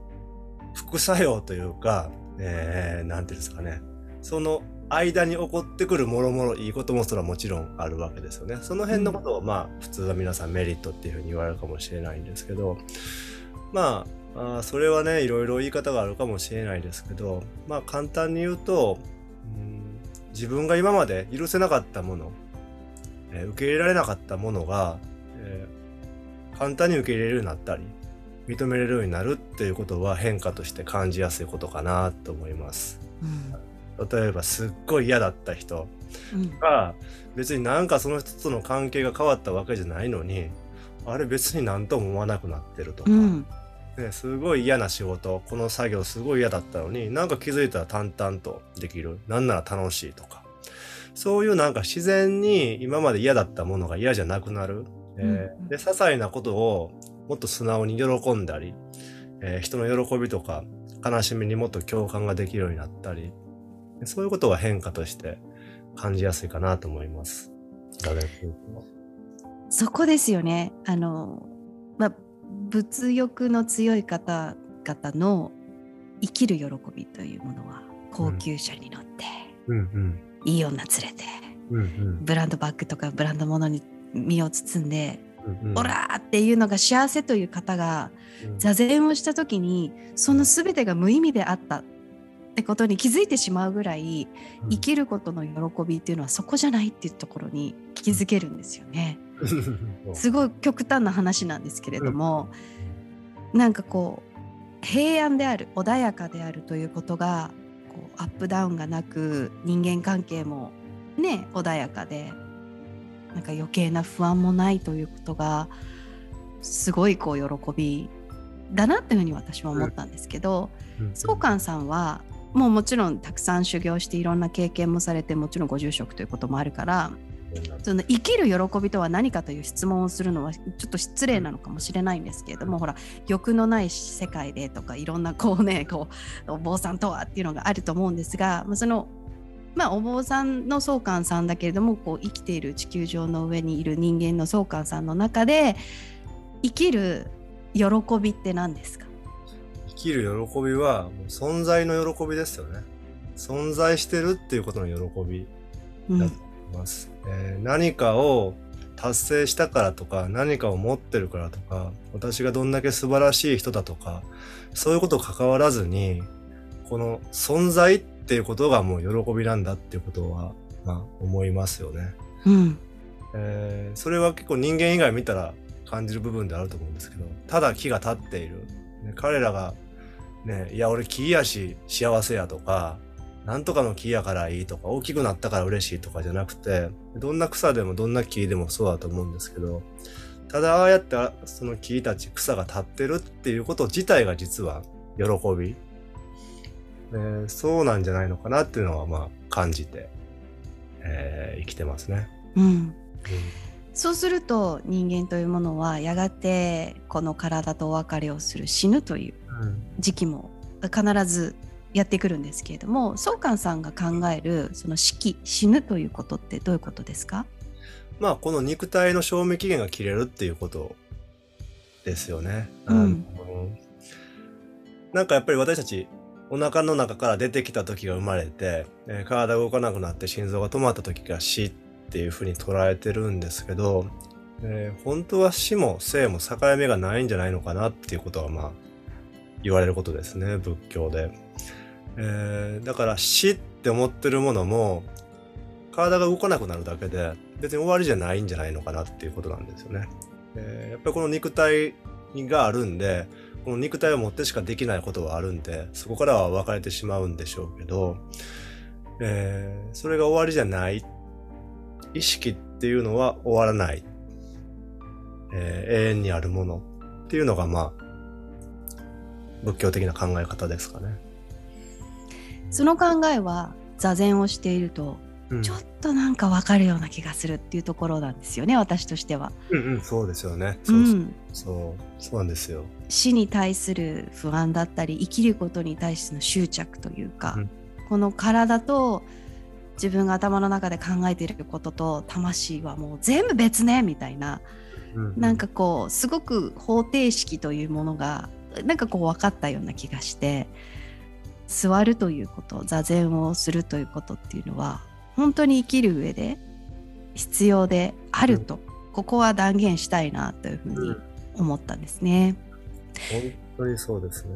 [0.74, 3.82] 副作用というか、えーなんていうんですかね、
[4.22, 8.58] その間に起こってくるもろもろいいこともそれはもちろんあるわけですよね。
[8.62, 12.78] その辺のことをまあ普通は皆さんメリットっていうふうに言われるかもしれないんですけど、
[13.74, 14.06] ま
[14.36, 19.00] あ、それはね、いろいろ言い方があるかもしれないですけど、まあ簡単に言うと、
[19.58, 19.82] うん
[20.34, 22.32] 自分が今まで許せなかったもの、
[23.32, 24.98] えー受け入れられなかったものが、
[25.38, 27.84] えー簡単に受け入れるようになったり、
[28.48, 33.00] 認めれるようになるっていうことは変化として感じやすいことかなと思います。
[34.12, 35.88] 例えばすっごい嫌だった人
[36.34, 36.60] うん。
[36.60, 36.94] が
[37.36, 40.50] 別になんかその人との関係が変わったわけじゃないのに
[41.06, 43.46] あれ別に何とも思わなくなってるとか、うん。
[43.98, 50.44] ね、すごい嫌な仕事この作業すごい嫌だったのになんか気づいたら淡々とできるなんなら楽しいとか。
[51.14, 54.86] そういうなんか自然に今まで嫌だったものが嫌じゃなくなる、
[55.18, 55.68] えーうん。
[55.70, 56.92] で些細なことを
[57.30, 58.74] もっと素直に喜んだり、
[59.42, 60.66] えー人の喜びとか
[61.04, 63.32] 悲しみにもっと共感ができるようになったり
[64.04, 65.38] そういうことが変化として
[65.96, 67.52] 感じやすいかなと思います。
[69.70, 70.74] そこですよね。
[70.86, 71.48] あの、
[71.98, 72.14] まあ、
[72.70, 75.52] 物欲の強い方々の
[76.22, 76.66] 生きる喜
[76.96, 79.26] びというものは高級車に乗って、
[79.68, 79.78] うん。
[79.78, 81.24] うんいい女連れて
[81.72, 82.24] うんうん。
[82.24, 83.82] ブランドバッグとかブランド物に
[84.14, 85.80] 身を包んで、うんうん。
[85.80, 88.12] オラーっていうのが幸せという方が
[88.44, 88.60] うん。
[88.60, 91.78] 座禅をした時にその全てが無意味であった。
[91.78, 91.84] っ
[92.56, 94.28] てことに気づいてしまうぐらい
[94.64, 94.70] うん。
[94.70, 99.20] 生きることの喜びっていうのはそこじゃないっていうところに気づけるんですよね。
[100.14, 102.50] すごい極端な話なんですけれども、
[103.54, 104.24] なんかこ
[104.82, 107.52] う平安である穏やかであるということが
[107.90, 110.72] こうアップダウンがなく人間関係も
[111.18, 112.32] ね穏やかで
[113.34, 115.68] なんか余計な不安もないということが
[116.62, 118.10] すごいこう喜び
[118.74, 120.70] だなっていうふうに私は思ったんですけど、
[121.14, 121.88] 宗観さん。
[121.88, 122.22] は
[122.56, 127.12] もうもちろんたくさん修行していろんな経験もされてもちろんご住職ということもあるから
[127.84, 132.96] その生きる喜びとは何かという質問をするのはちょっと失礼なのかもしれないんですけれども、ほら
[133.28, 136.08] 欲のない世界でとかいろんなこうね こ
[136.48, 139.08] うお坊さんとはっていうのがあると思うんですが、まあ、その
[139.74, 145.76] まあお坊さんの宗観さんだけれどもこう生きている地球上の上にいる人間の宗観さんの中で
[146.62, 147.28] 生きる
[147.74, 147.86] 喜
[148.22, 149.06] びって何ですか？
[149.96, 152.84] 生きる喜びは存在の喜びですよね。
[153.36, 154.94] 存在してるっていうことの喜
[155.28, 155.46] び
[156.10, 157.12] うんだと思います。
[157.28, 158.54] えー何かを
[158.96, 164.24] 達成したからとか何かを持ってるからとか私がどんだけ素晴らしい人だとか
[164.74, 166.24] そういうこと関わらずに
[166.90, 170.54] この存在っていうことがもう喜びなんだっていうことは、
[170.86, 172.16] まあ、思いますよね。
[172.46, 172.78] うん
[173.36, 175.54] えーそれは結構人間以外見たら
[175.86, 178.56] 感じる部分であると思うんですけどただ木が立っている、
[179.04, 179.76] ね彼らが
[180.46, 180.70] ね。
[180.74, 182.98] いや俺木やし幸せやとか
[183.46, 189.84] なんとかの木やからいいとか大きくなったから嬉しいとかじゃなくてどんな草でもどんな木でもそうだと思うんですけど
[190.48, 194.82] ただああやってあその木たち草が立ってるっていうこと自体が実は
[195.18, 195.24] 喜
[195.58, 195.76] び、
[197.12, 200.10] えーそうなんじゃないのかなっていうのはまあ感じて、
[201.02, 202.30] えー生きてますね。
[202.56, 202.94] うん。
[203.94, 209.45] そうすると人間というものはやがてこの体とお別れをする死ぬといううん
[210.00, 210.50] 時期も
[210.84, 211.56] 必ず
[211.94, 217.46] やってくるんですけれども宗観さんが考えるその死期死ぬということってどういうことですか？
[218.20, 220.96] まあこの肉体の賞味期限が切れるっていうこと
[222.04, 222.70] ですよね。
[222.86, 223.26] うん。
[225.14, 226.08] なんかやっぱり私たち
[226.50, 231.72] お腹の中から出てきた時が生まれて、えー体が動かなくなって心臓が止まった時が死っ
[232.12, 234.06] ていうふうに捉えてるんですけど、
[234.62, 238.72] えー本当は死も生も境目がないんじゃないのかなっていうことはまあ
[239.66, 241.32] 言われることですね仏教で。
[242.18, 245.04] えーだから死って思ってるものも
[245.92, 250.08] 体が動かなくなるだけで別に終わりじゃないんじゃないのかなっていうことなんですよね。
[250.56, 251.96] えーやっぱりこの肉体
[252.36, 253.28] があるんで
[253.66, 258.18] この肉体を持ってしかできないことはあるんでそこからは分かれてしまうんでしょうけど、
[259.20, 261.04] えーそれが終わりじゃない
[262.14, 264.04] 意識っていうのは終わらない、
[265.54, 266.82] えー永遠にあるもの
[267.26, 268.05] っていうのがまあ
[269.64, 271.18] 仏教的な考え方ですかね。
[272.72, 275.18] その考えは座禅をしていると
[275.50, 279.52] うんちょっとなんかわかるような気がするっていうところなんですよね私としては。
[279.70, 280.80] うんうん、そうですよね。
[280.84, 282.84] うそうそうんそう、そうなんですよ。
[283.10, 287.70] 死に対する不安だったり生きることに対しての執着というか、うん
[288.08, 289.24] この体と
[289.96, 294.62] 自分が頭の中で考えていることと魂はもう全部別ねみたいな
[295.16, 298.50] うんうんなんかこうすごく方程式というものが
[298.84, 300.68] なんかこう分かったような気がして
[301.68, 305.02] 座るということ座禅をするということっていうのは
[305.36, 306.58] 本当に生きる上で
[307.34, 308.80] 必要であると、
[309.12, 311.16] ここは断言したいなというふうに
[311.56, 312.56] 思ったんですね。
[313.30, 314.52] 本当にそうですね。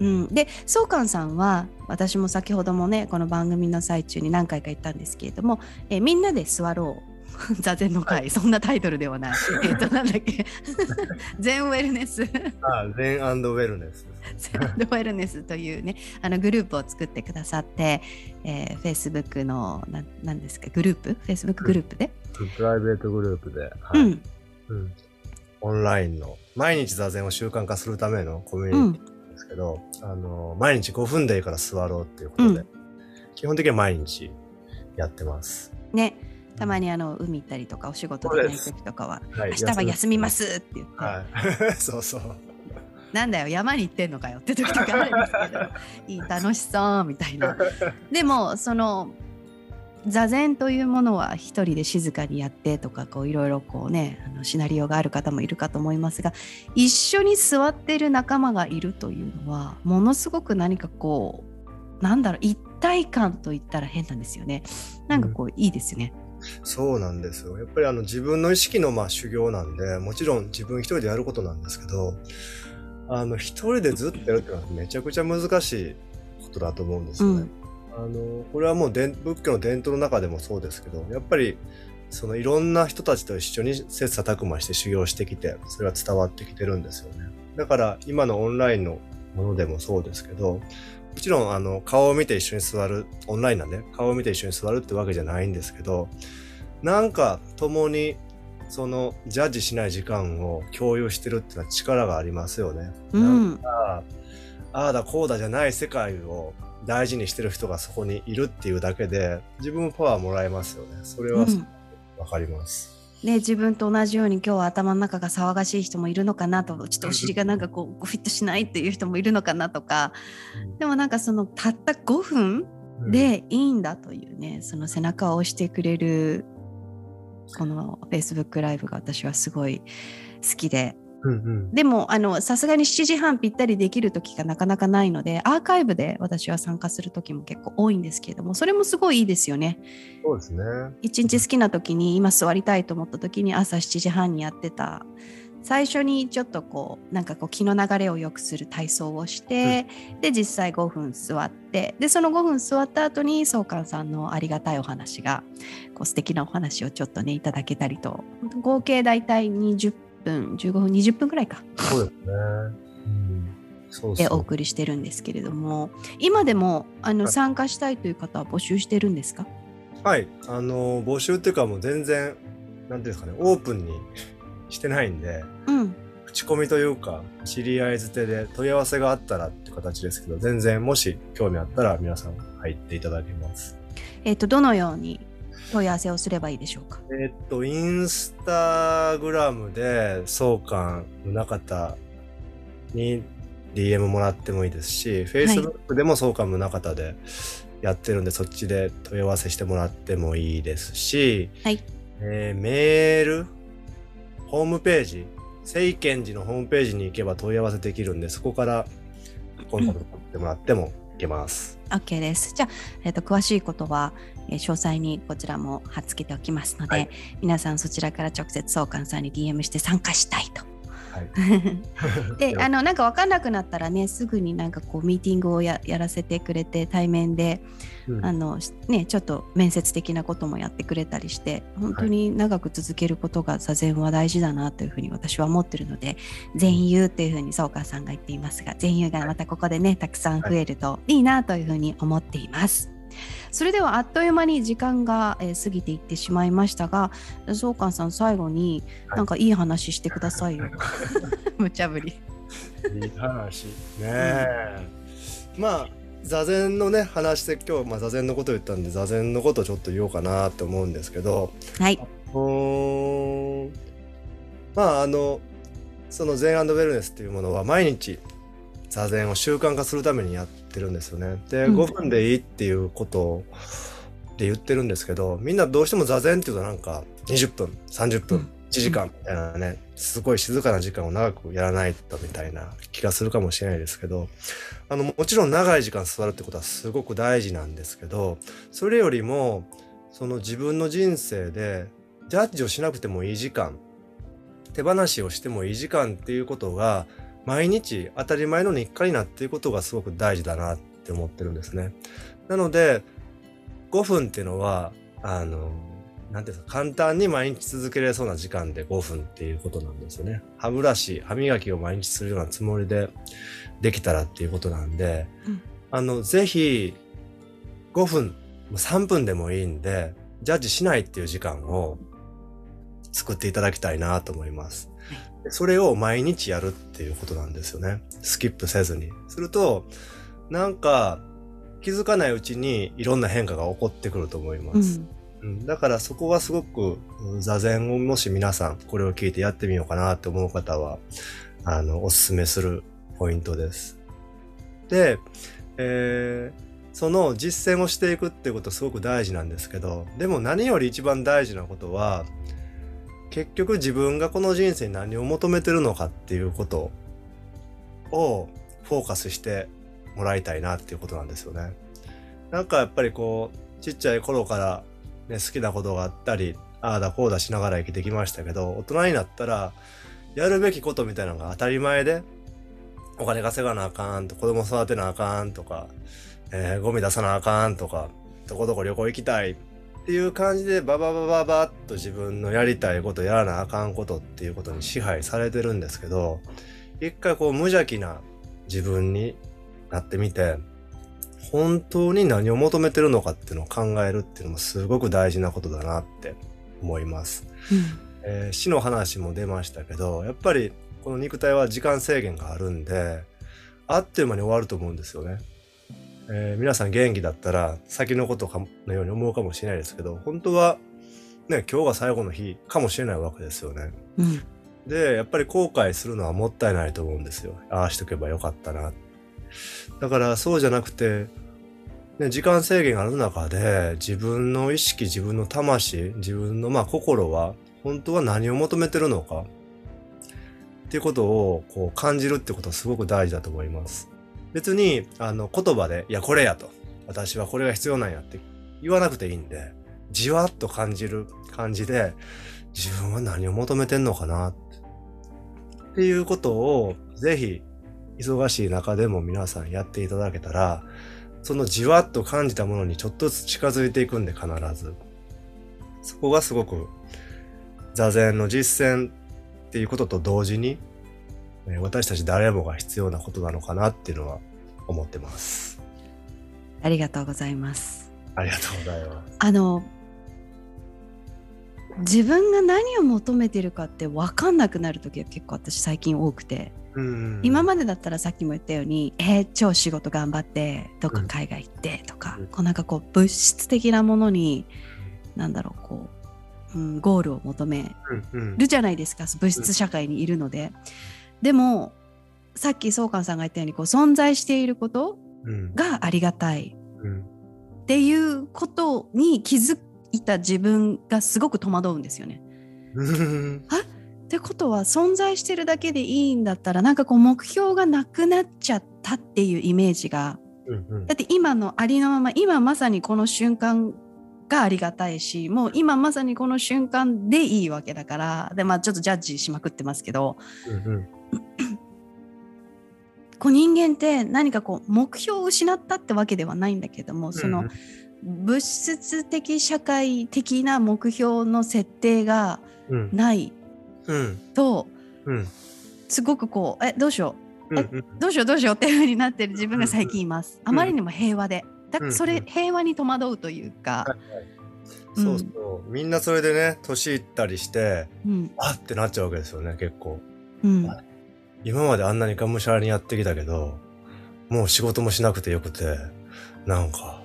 [0.00, 5.58] うん、で宗寛さんは私も先ほどもねこの番組の最中に何回か言ったんですけれども
[5.90, 7.02] 「えみんなで座ろう」
[7.60, 9.32] 座禅の会、そんなタイトルではない。
[9.64, 10.44] えっと、なんだっけ。
[11.38, 12.22] 全ウェルネス。
[12.62, 14.06] あ、ゼンウェルネス。
[14.36, 18.00] ゼンウェルネスというね、あのグループを作ってくださって、
[18.44, 22.10] えー、Facebook の、ななんですか、グループ ?Facebook グループで？
[22.56, 24.22] プライベートグループで、はういん。
[24.68, 24.92] うん
[25.60, 32.66] オンラインの毎日座禅を習慣化するためのコミうんュニティなんですけど、あの毎日5分でいいから座ろうっていうことで、うん
[33.34, 34.32] 基本的には毎日
[34.96, 35.72] やってます。
[35.92, 36.16] ね。
[36.58, 41.24] たまにあの海行ったりとかお仕事できない時とかははい明日は休みますって言って、は
[41.70, 41.74] い。
[41.78, 42.22] そうそう。
[43.12, 45.68] なんだよ山に行ってんのかよって時とかあるんですけど
[46.08, 47.56] いい楽しそうみたいな
[48.12, 49.10] でもその
[50.06, 56.32] 座禅というものは一人で静かにやってとかこういろいろこうねあのシナリオがある方もいるかと思いますが
[56.74, 61.44] 一緒に座ってる仲間がいるというのはものすごく何かこ
[62.00, 64.62] うなんだろう一体感と言ったら変なんですよね
[65.08, 66.12] なんかこういいですよね。
[66.62, 67.58] そうなんですよ。
[67.58, 72.14] やっぱりあの自分の意識のまあ修行なんで、もちろん自分一人でやることなんですけど、
[73.08, 75.94] あの一人でずっとやるってのはめちゃくちゃ難しい
[76.42, 77.40] ことだと思うんですよね。
[77.40, 77.50] うん
[77.98, 81.58] あのこれはもう伝仏教の伝統の中でもそうですけど、やっぱり
[82.10, 87.28] そのいろんな人たちと一緒に切磋琢磨して修行してきて、それが伝わってきてるんですよね。
[87.56, 89.00] だから今のオンラインの
[89.34, 90.60] ものでもそうですけど、
[91.18, 96.08] もちろんあの顔を見て一緒に座る、オンラインなんで顔を見て一緒に座るってわけじゃないんですけど、
[96.80, 98.14] なんか共に
[98.68, 102.92] そのジャッジしない時間を共有してるっていうのは力がありますよね。
[103.12, 104.04] うなんん、か
[104.72, 106.54] ああだこうだじゃない世界を
[106.86, 111.00] 大事にしてる人がそこにいるっていうだけで自分もパワーもらえますよね。
[111.02, 111.66] それはうん
[112.16, 112.97] わかります。
[113.24, 120.12] ね、自分と同じように今日は頭の中が騒がしい人もいるのかなとちょっとお尻がなんかこうフィットしないっていう人もいるのかなとか。
[120.78, 122.66] でもなんかそのたった5分
[123.00, 126.44] うん、でいいんだというねその背中を押してくれる
[127.56, 129.80] この Facebook ライブが私はすごい
[130.42, 130.96] 好きで
[131.28, 139.78] うんうん、でもあのさすがに7時半ぴったりできる時がなかなかないのでアーカイブで私は参加する時も結構多いんですけれどもそれもすごいいいですよね。
[140.24, 140.64] そうですね。
[141.02, 145.04] 一日好きな時に今座りたいと思った時に朝7時半にやってた
[145.62, 149.86] 最初にちょっとこうなんかこう気の流れを良くする体操をして、
[150.20, 155.42] で実際5分座ってでその5分座った後に宗寛さんのありがたいお話が
[155.94, 158.24] こう素敵なお話をちょっとねいただけたりと
[158.62, 159.92] 合計だいたい20
[160.24, 162.32] 分15分20分ぐらいかそうですね。
[163.06, 163.48] うん、
[163.90, 164.28] そうそう。
[164.28, 169.46] でお送りしてるんですけれども今でもあのはい参加したいという方は募集してるんですか？
[170.04, 170.28] はい。
[170.46, 172.36] あの、募集っていうかもう全然、
[172.88, 173.92] なんていうんですかね、オープンに
[174.68, 175.94] してないんで、うん
[176.24, 183.76] 口コミというか、知り合いづてで問い合わせがあったらって形ですけど、全然もし興味あったら皆さん入っていただけます。
[184.24, 185.20] えっ、とどのように
[185.72, 187.00] 問い合わせをすればいいでしょうか？
[187.10, 191.96] えーっと、インスタグラムで、総監宗方
[192.94, 193.22] に
[193.74, 197.14] DM もらってもいいですし、Facebook でも総監宗方で
[197.82, 201.82] やってるんで、そっちで問い合わせしてもらってもいいですし、はい
[202.20, 203.46] えーメール、
[204.46, 205.26] ホームページ、
[205.64, 208.86] 聖賢寺のホームページに行けば問い合わせできるんで、そこから
[209.70, 211.78] コンタクト取ってもらってもいけます。
[211.90, 212.54] OK です。
[212.54, 212.68] じゃあ、
[213.04, 217.08] えっと詳しいことは、えー詳細にこちらも貼っつけておきますので、はい
[217.40, 220.68] 皆さんそちらから直接総監さんに DM して参加したいと。
[221.10, 221.28] はい。
[222.54, 227.60] で、あのなんか分かんなくなったらね、すぐになんかこうミーティングをややらせてくれて対面で、
[228.06, 236.16] うんあのしねちょっと面接的なこともやってくれたりして、本当に長く続けることが座禅は大事だなというふうに私は思ってるので、
[236.56, 242.97] 全友っていうふうに総監さんが言っていますが、全友がまたここでねたくさん増えるといいなというふうに思っています。
[243.50, 247.10] それではあっという間に時間が、えー過ぎていってしまいましたが、
[247.52, 250.66] 総監さん最後にはいなんかいい話してくださいよ。
[251.58, 252.14] 無茶ぶり。
[252.94, 253.72] いい話ね
[254.04, 254.88] え、
[255.56, 255.88] まあ
[256.22, 261.98] 座禅のね話して今日、まあ、座禅のこと言ったんで座禅のことちょっと言おうかなって思うんですけどはい。
[264.74, 265.40] まああの
[266.10, 268.18] その禅ウェルネスっていうものは毎日
[268.90, 271.42] 座禅を習慣化するためにやってるんですよね。
[271.50, 273.42] で、うん5分でいいっていうこと
[274.36, 284.28] で言ってるんですけどみんなどうしても座禅っていうとなんか20分30分、うん1時間みたいなねすごい静かな時間を長くやらないとみたいな気がするかもしれないですけど
[284.88, 288.38] あのもちろん長い時間座るってことはすごく大事なんですけど
[288.70, 289.64] それよりも
[290.10, 291.86] その自分の人生で
[292.28, 293.78] ジャッジをしなくてもいい時間
[294.74, 297.06] 手放しをしてもいい時間っていうことが
[297.48, 301.94] 毎日当たり前の日課になっていることがすごく大事だなって思ってるんですね。
[302.46, 303.02] なので
[303.90, 304.92] 5分っていうのは
[305.22, 305.70] あの
[306.30, 310.42] なんていうんですか簡単に毎日続けられそうな時間で5分っていうことなんですよね。
[310.58, 313.08] 歯ブラシ歯磨きを毎日するようなつもりで
[313.80, 316.92] できたらっていうことなんで、うんあのぜひ
[317.94, 318.34] 5分
[318.74, 321.96] 3分でもいいんでジャッジしないっていう時間を
[323.10, 324.87] 作っていただきたいなと思います。
[325.48, 328.02] でそれを毎日やるっていうことなんですよね。
[328.22, 329.10] スキップせずに。
[329.28, 329.88] すると、
[330.50, 331.20] なんか
[331.80, 335.00] 気づかないうちにいろんな変化が起こってくると思います。
[335.42, 335.48] うん。
[335.48, 340.98] うんだからそこがすごくうん座禅をもし皆さんこれを聞いてやってみようかなって思う方は、
[341.64, 342.82] あの、おすすめする
[343.18, 343.98] ポイントです。
[344.88, 345.18] で、
[345.78, 346.68] えー
[346.98, 352.24] その実践をしていくっていうことすごく大事なんですけど、でも何より一番大事なことは、
[353.38, 356.90] 結局自分がこの人生に何を求めてるのかっていうこと
[358.10, 358.48] を
[358.82, 359.68] フォーカスして
[360.16, 361.72] もらいたいなっていうことなんですよね。
[362.50, 364.82] なんかやっぱりこう、ちっちゃい頃から
[365.28, 369.72] ね、好きなことがあったり、ああだこうだしながら生きてきましたけど、大人になったら、
[370.34, 372.24] やるべきことみたいなのが当たり前で、
[373.20, 375.86] お金稼がなあかんと、子供育てなあかんとか、
[376.50, 378.08] えーゴミ出さなあかんとか、
[378.48, 379.54] どこどこ旅行行きたい
[380.02, 386.40] っていう感じで、バババババッと自分のやりたいこと、やらなあかんことっていうことに支配されてるんですけど、
[387.00, 388.20] 一回こう無邪気な
[388.68, 389.36] 自分に
[389.90, 390.56] なってみて、
[391.50, 396.34] 本当に何を求めてるのかっていうのを考えるっていうのもすごく大事なことだなって
[396.82, 397.46] 思います。
[398.22, 400.72] えー死の話も出ましたけど、やっぱり
[401.04, 403.22] この肉体は時間制限があるんで、
[403.86, 405.38] あっという間に終わると思うんですよね。
[406.30, 410.78] えー皆さん元気だったら先のことかのように思うかもしれないですけど、本当は
[411.48, 413.92] ね、今日が最後の日かもしれないわけですよね。
[414.18, 414.42] うん。
[414.86, 417.54] で、やっぱり後悔するのはもったいないと思うんですよ。
[417.70, 418.92] ああしとけばよかったな。
[420.00, 421.26] だからそうじゃなくて、
[422.18, 429.44] ね、時間制限がある中で自分の意識、自分の魂、自分のまあ心は本当は何を求めてるのか
[430.88, 434.10] っていうことをこう感じるってことはすごく大事だと思います。
[434.52, 436.70] 別にあの言葉で、いやこれやと。
[437.06, 438.38] 私はこれが必要なんやって
[438.82, 439.72] 言わなくていいんで、
[440.10, 442.12] じわっと感じる感じで、
[442.74, 444.54] 自分は何を求めてんのかなっ
[445.94, 447.62] ていうことをぜひ
[448.18, 450.84] 忙しい中でも皆さんやっていただけたら
[451.42, 454.94] そのじわっと感じたものにちょっとずつ近づいていくんで必ず
[456.02, 456.86] そこがすごく
[457.94, 459.12] 座禅の実践っ
[459.70, 460.78] ていうことと同時に
[461.76, 464.38] 私たち誰もが必要なことなのかなっていうのは
[464.86, 465.80] 思ってます。
[466.82, 468.10] ありがとうございます。
[468.34, 469.36] ありがとうございます。
[469.38, 469.82] あの
[471.98, 477.40] 自分が何を求めてるかって分かんなくなる時は結構私最近多くて、うん。
[477.42, 482.46] 今までだったらさっきも言ったように「えー超仕事頑張ってどっか海外行って」とか、うん。
[482.46, 484.64] こうなんかこう物質的なものに
[485.34, 486.08] なんだろうこ
[486.74, 488.58] う、うん、ゴールを求めうんうん。
[488.58, 489.24] るじゃないですか。
[489.40, 490.72] 物質社会にいるので。
[491.42, 491.92] でも
[492.54, 495.74] さっき宗寛さんが言ったようにこう存在していることうん。
[495.74, 496.76] がありがたい。
[497.02, 497.20] うん。
[497.20, 499.78] っていうことに気づ
[500.12, 502.42] いた自分がすごく戸惑うんですよね。
[502.94, 503.62] うん。
[504.24, 510.38] ってことは存在してるだけでいいんだったらなんかこう目標がなくなっちゃったっていうイメージが。
[510.66, 511.06] うんうん。
[511.06, 513.94] だって今のありのまま今まさにこの瞬間
[514.48, 520.36] がありがたいしもう今まさにこの瞬間でいいわけだからでまあちょっとジャッジしまくってますけど。
[520.66, 521.08] うんうん
[523.38, 527.64] こう人間って何かこう目標を失ったってわけではないんだけどもその
[528.24, 532.58] 物質的社会的な目標の設定が
[532.88, 533.10] うん。
[533.12, 533.52] ない
[534.06, 534.38] うん。
[534.54, 534.88] と
[535.24, 535.46] うん。
[536.08, 537.34] すごくこうえどうしよ
[537.70, 537.74] う？
[537.74, 538.04] うんうん。
[538.18, 538.46] どうしよう？
[538.46, 538.74] どうしよう？
[538.74, 540.60] っていう風になってる自分が最近います。
[540.64, 541.64] あまりにも平和で。
[541.90, 544.16] だうんそれ平和に戸惑うというか、
[545.16, 545.44] うんそうそ
[545.86, 545.90] う。
[545.90, 548.50] みんなそれでね年いったりしてうん。
[548.56, 550.18] あってなっちゃうわけですよね結構。
[550.64, 550.88] うん
[551.64, 553.78] 今まであんなにがむしゃらにやってきたけど
[554.48, 555.98] もう仕事もしなくてよくて、
[556.66, 557.22] なんか、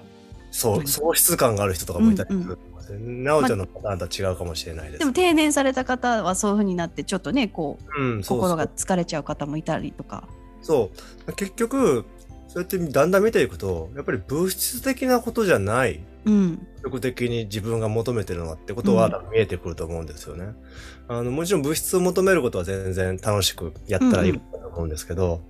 [0.52, 3.24] そうう、ん喪失感がある人とかもいたりすうんる。
[3.24, 5.00] なおちゃんのパターンとは違うかもしれないです。
[5.00, 10.28] でも定年された方はそういうふうになってちょっとねこううん、そうそう心が疲れちゃう方もいたりとか
[10.62, 10.92] そ
[11.28, 11.34] う。
[11.34, 12.06] 結局、
[12.50, 16.68] そうやってだんだん見ていくと、やっぱり物質的なことじゃない、うん。
[16.78, 20.54] 積極的に自分が求めてるのはってことは見えてくると思うんですよね。
[21.08, 25.42] あの、もちろん物質を求めることは全然楽しくやったらいいと思うんですけど、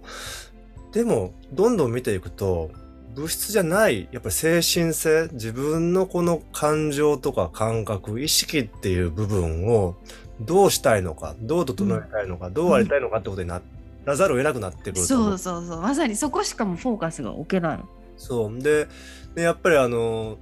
[0.92, 2.72] でも、どんどん見ていくと、
[3.16, 9.96] 物質じゃない、やっぱり精神性、自分のこの感情とか感覚、意識っていう部分を
[10.42, 13.62] どうしたいのか、どう整えたいのか、どうありたいのかってことにな
[14.06, 15.82] らざるを得なくなってくるそうそうそう。
[15.82, 17.80] まさにそこしかもフォーカスが置けない
[18.18, 18.60] そう。
[18.60, 18.88] で、
[19.36, 20.38] でやっぱりあの、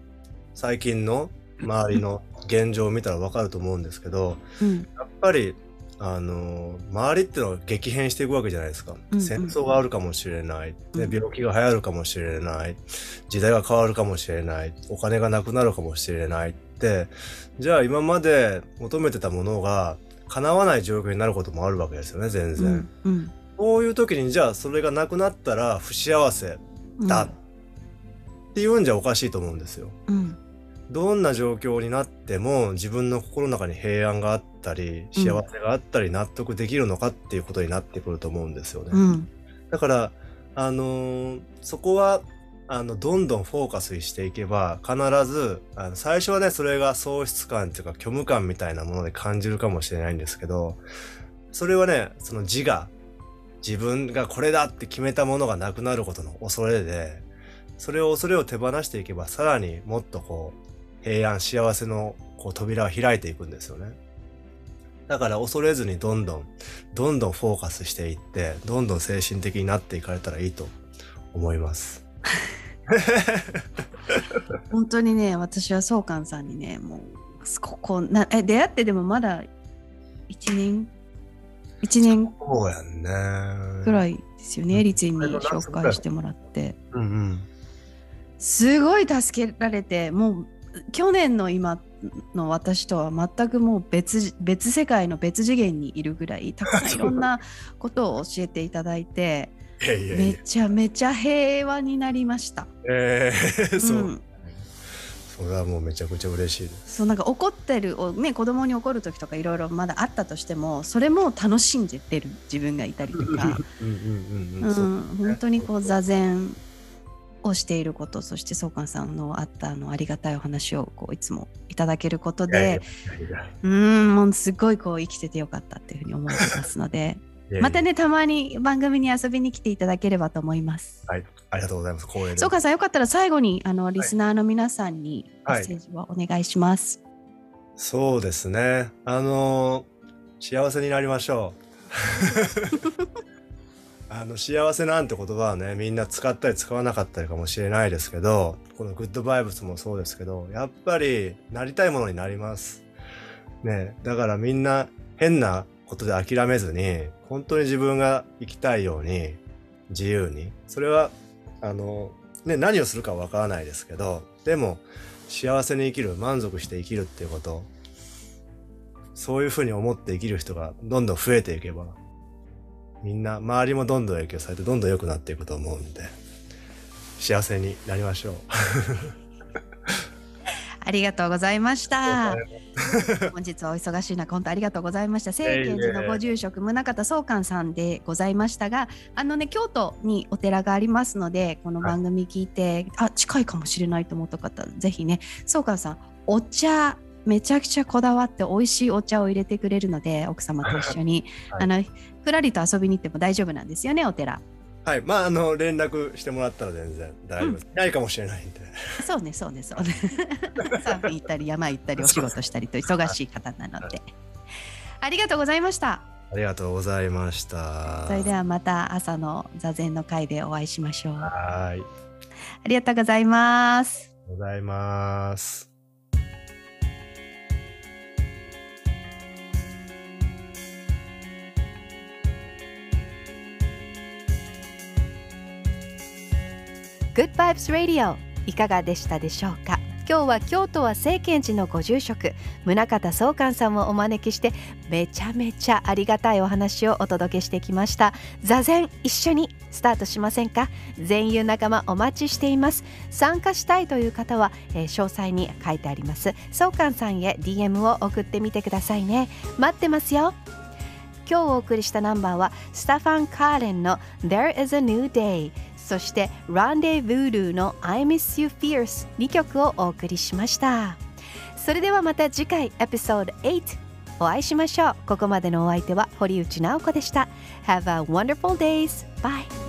[0.54, 1.30] 最近の
[1.62, 5.56] 周りの現状を見たらわかると思うんですけど、うんやっぱり、
[5.99, 8.93] あの、周りっていうのは激変していくわけじゃないですか。
[8.93, 12.76] うんうん戦争があるかもしれない、ねうん病気が流行るかもしれない。
[13.30, 14.74] 時代が変わるかもしれない。
[14.89, 17.08] お金がなくなるかもしれないって、
[17.60, 19.97] じゃあ今まで求めてたものが
[20.28, 22.72] 叶わない状況になることもあるわけですよね、全う然。
[22.74, 26.58] んうんこういう時にじゃあそれがなくなったら不幸せ
[26.97, 27.30] うんだっ
[28.56, 29.91] ていうんじゃおかしいと思うんですよ。
[30.08, 30.36] うん
[30.92, 38.89] どんな状況になっても自分の心の中に平安があったり幸せがあったり納得できるのかっていうことになってくると思うんですよね。
[38.94, 39.28] うん
[39.70, 40.12] だから
[40.54, 42.22] あのーそこは
[42.68, 50.78] あのどんどんフォーカスしていけば必ずあの最初はねそれが喪失感っていうか虚無感みたいなもので感じるかもしれないんですけど
[51.52, 52.88] それはねその自我
[53.66, 57.22] 自分がこれだって決めたものがなくなることの恐れで
[57.78, 60.70] それを恐れを手放していけばさらにもっとこう
[61.02, 63.91] 平安幸せのこう扉が開いていくんですよね。
[65.08, 66.45] だから恐れずにどんどん
[66.95, 70.68] どんどんフォーカスしていってどんどん精神的になっていかれたらいいと
[71.34, 72.06] 思います。
[74.72, 77.02] 本当にね私は宗寛さんにねもう
[77.60, 79.43] ここなえ出会ってでもまだ
[80.30, 80.88] 1年
[81.82, 82.34] ？1年？
[82.39, 83.84] そうやんね。
[83.86, 87.39] ぐらいですよね、うんに紹介してもらってうんうん。
[88.39, 90.47] すごい助けられてもう
[90.91, 91.82] 去年の今
[92.34, 97.39] の私とは全くもう別別世界の別次元にいるぐらいたくさんいろんな
[97.80, 99.49] ことを教えていただいて。
[99.84, 102.67] めちゃめちゃ平和になりました。
[102.88, 104.22] えー、そう、うん
[105.41, 106.97] それはもうめちゃくちゃ嬉しいです。
[106.97, 116.55] そうなんか怒ってるお、ね、子供に怒る時とかいろいろまだあったとしてもそれも楽しんでてる自分がいたりとか、本当にこう座禅
[117.44, 122.82] をしていることそして宗寛さんのあったあのありがたいお話をこういつもいただけることで
[123.64, 127.18] うんもうすごいこう生きててよかったっていうふうに思ってます ので
[127.60, 131.04] またねたまに番組に遊びに来ていただければと思います。
[131.08, 132.08] はい、ありがとうございます。
[132.08, 132.39] 光栄です。
[132.39, 137.02] 宗寛さんよかったら最後にあのリスナーの皆さんにメはいッセージをお願いします。
[137.76, 138.92] そうですね。
[139.04, 139.92] あのー
[140.42, 143.22] 幸せになりましょう。
[144.14, 152.84] あの幸せなんて言葉はねみんな使ったり使わなかったりかもしれないですけどこのグッドバイブスもそうですけどやっぱりなりたいものになります。
[153.64, 159.34] ねだからみんな変なことで諦めずに本当に自分が生きたいように
[159.91, 161.09] 自由にそれは
[161.62, 162.12] あの
[162.43, 164.78] ね何をするかわからないですけどでも
[165.30, 167.64] 幸せに生きる満足して生きるっていうこと
[169.16, 171.86] そういうふうに思って生きる人がどんどん増えていけば
[173.04, 176.02] みんな周りもどんどん影響されてどんどん良くなっていくと思うんで
[177.20, 178.36] 幸せになりましょう。
[180.84, 182.36] ありがとうございました。
[183.32, 185.32] 本日はお忙しい中、本当ありがとうございました。
[185.32, 201.84] 聖賢寺のご住職、宗像宗寛さんでございましたが、あのね、京都にお寺がありますので、この番組聞いて、あ、近いかもしれないと思った方、ぜひね、宗寛さん、お茶、めちゃくちゃこだわって美味しいお茶を入れてくれるので奥様と一緒に、はいあの
[202.24, 204.39] ふらりと遊びに行っても大丈夫なんですよねお寺
[204.84, 205.01] はい。
[205.01, 207.67] まあ、あの、連絡してもらったら全然大丈夫です。
[207.76, 208.61] ないかもしれないんで。
[209.05, 209.93] そうね、そうね、そうね。
[210.84, 214.01] サーフィン行ったり、山行ったり、お仕事したりと忙しい方なので。
[214.99, 216.01] ありがとうございました。
[216.32, 218.05] ありがとうございました。
[218.07, 221.13] それではまた朝の座禅の会でお会いしましょう。
[221.15, 221.82] あはーい。
[221.82, 221.84] あ
[222.65, 224.09] りりがとうございます。
[224.22, 225.70] がとうございます。
[237.14, 238.16] Good Vibes Radio.
[238.45, 239.80] いかがでしたでしょうか？
[240.07, 242.34] 今日は京都は政賢寺のご住職
[242.66, 244.51] 宗像宗寛さんをお招きして
[244.89, 248.14] めちゃめちゃありがたいお話をお届けしてきました。
[248.43, 250.70] 座禅一緒にスタートしませんか？
[250.97, 252.86] 全友仲間お待ちしています。
[253.09, 256.34] 参加したいという方は、えー詳細に書いてあります。
[256.51, 259.28] 宗寛さんへ DM を送ってみてくださいね。
[259.57, 260.34] 待ってますよ。
[261.30, 265.53] 今日お送りしたナンバーはスタファン・カーレンの There is a New Day
[265.92, 270.96] そしてランデー・ブールーの I Miss You Fierce 2曲をお送りしました。
[271.58, 273.62] それではまた次回エピソード8
[274.18, 274.96] お会いしましょう。
[275.06, 277.28] ここまでのお相手は堀内直子でした。
[277.68, 279.06] Have a wonderful days.
[279.22, 279.61] Bye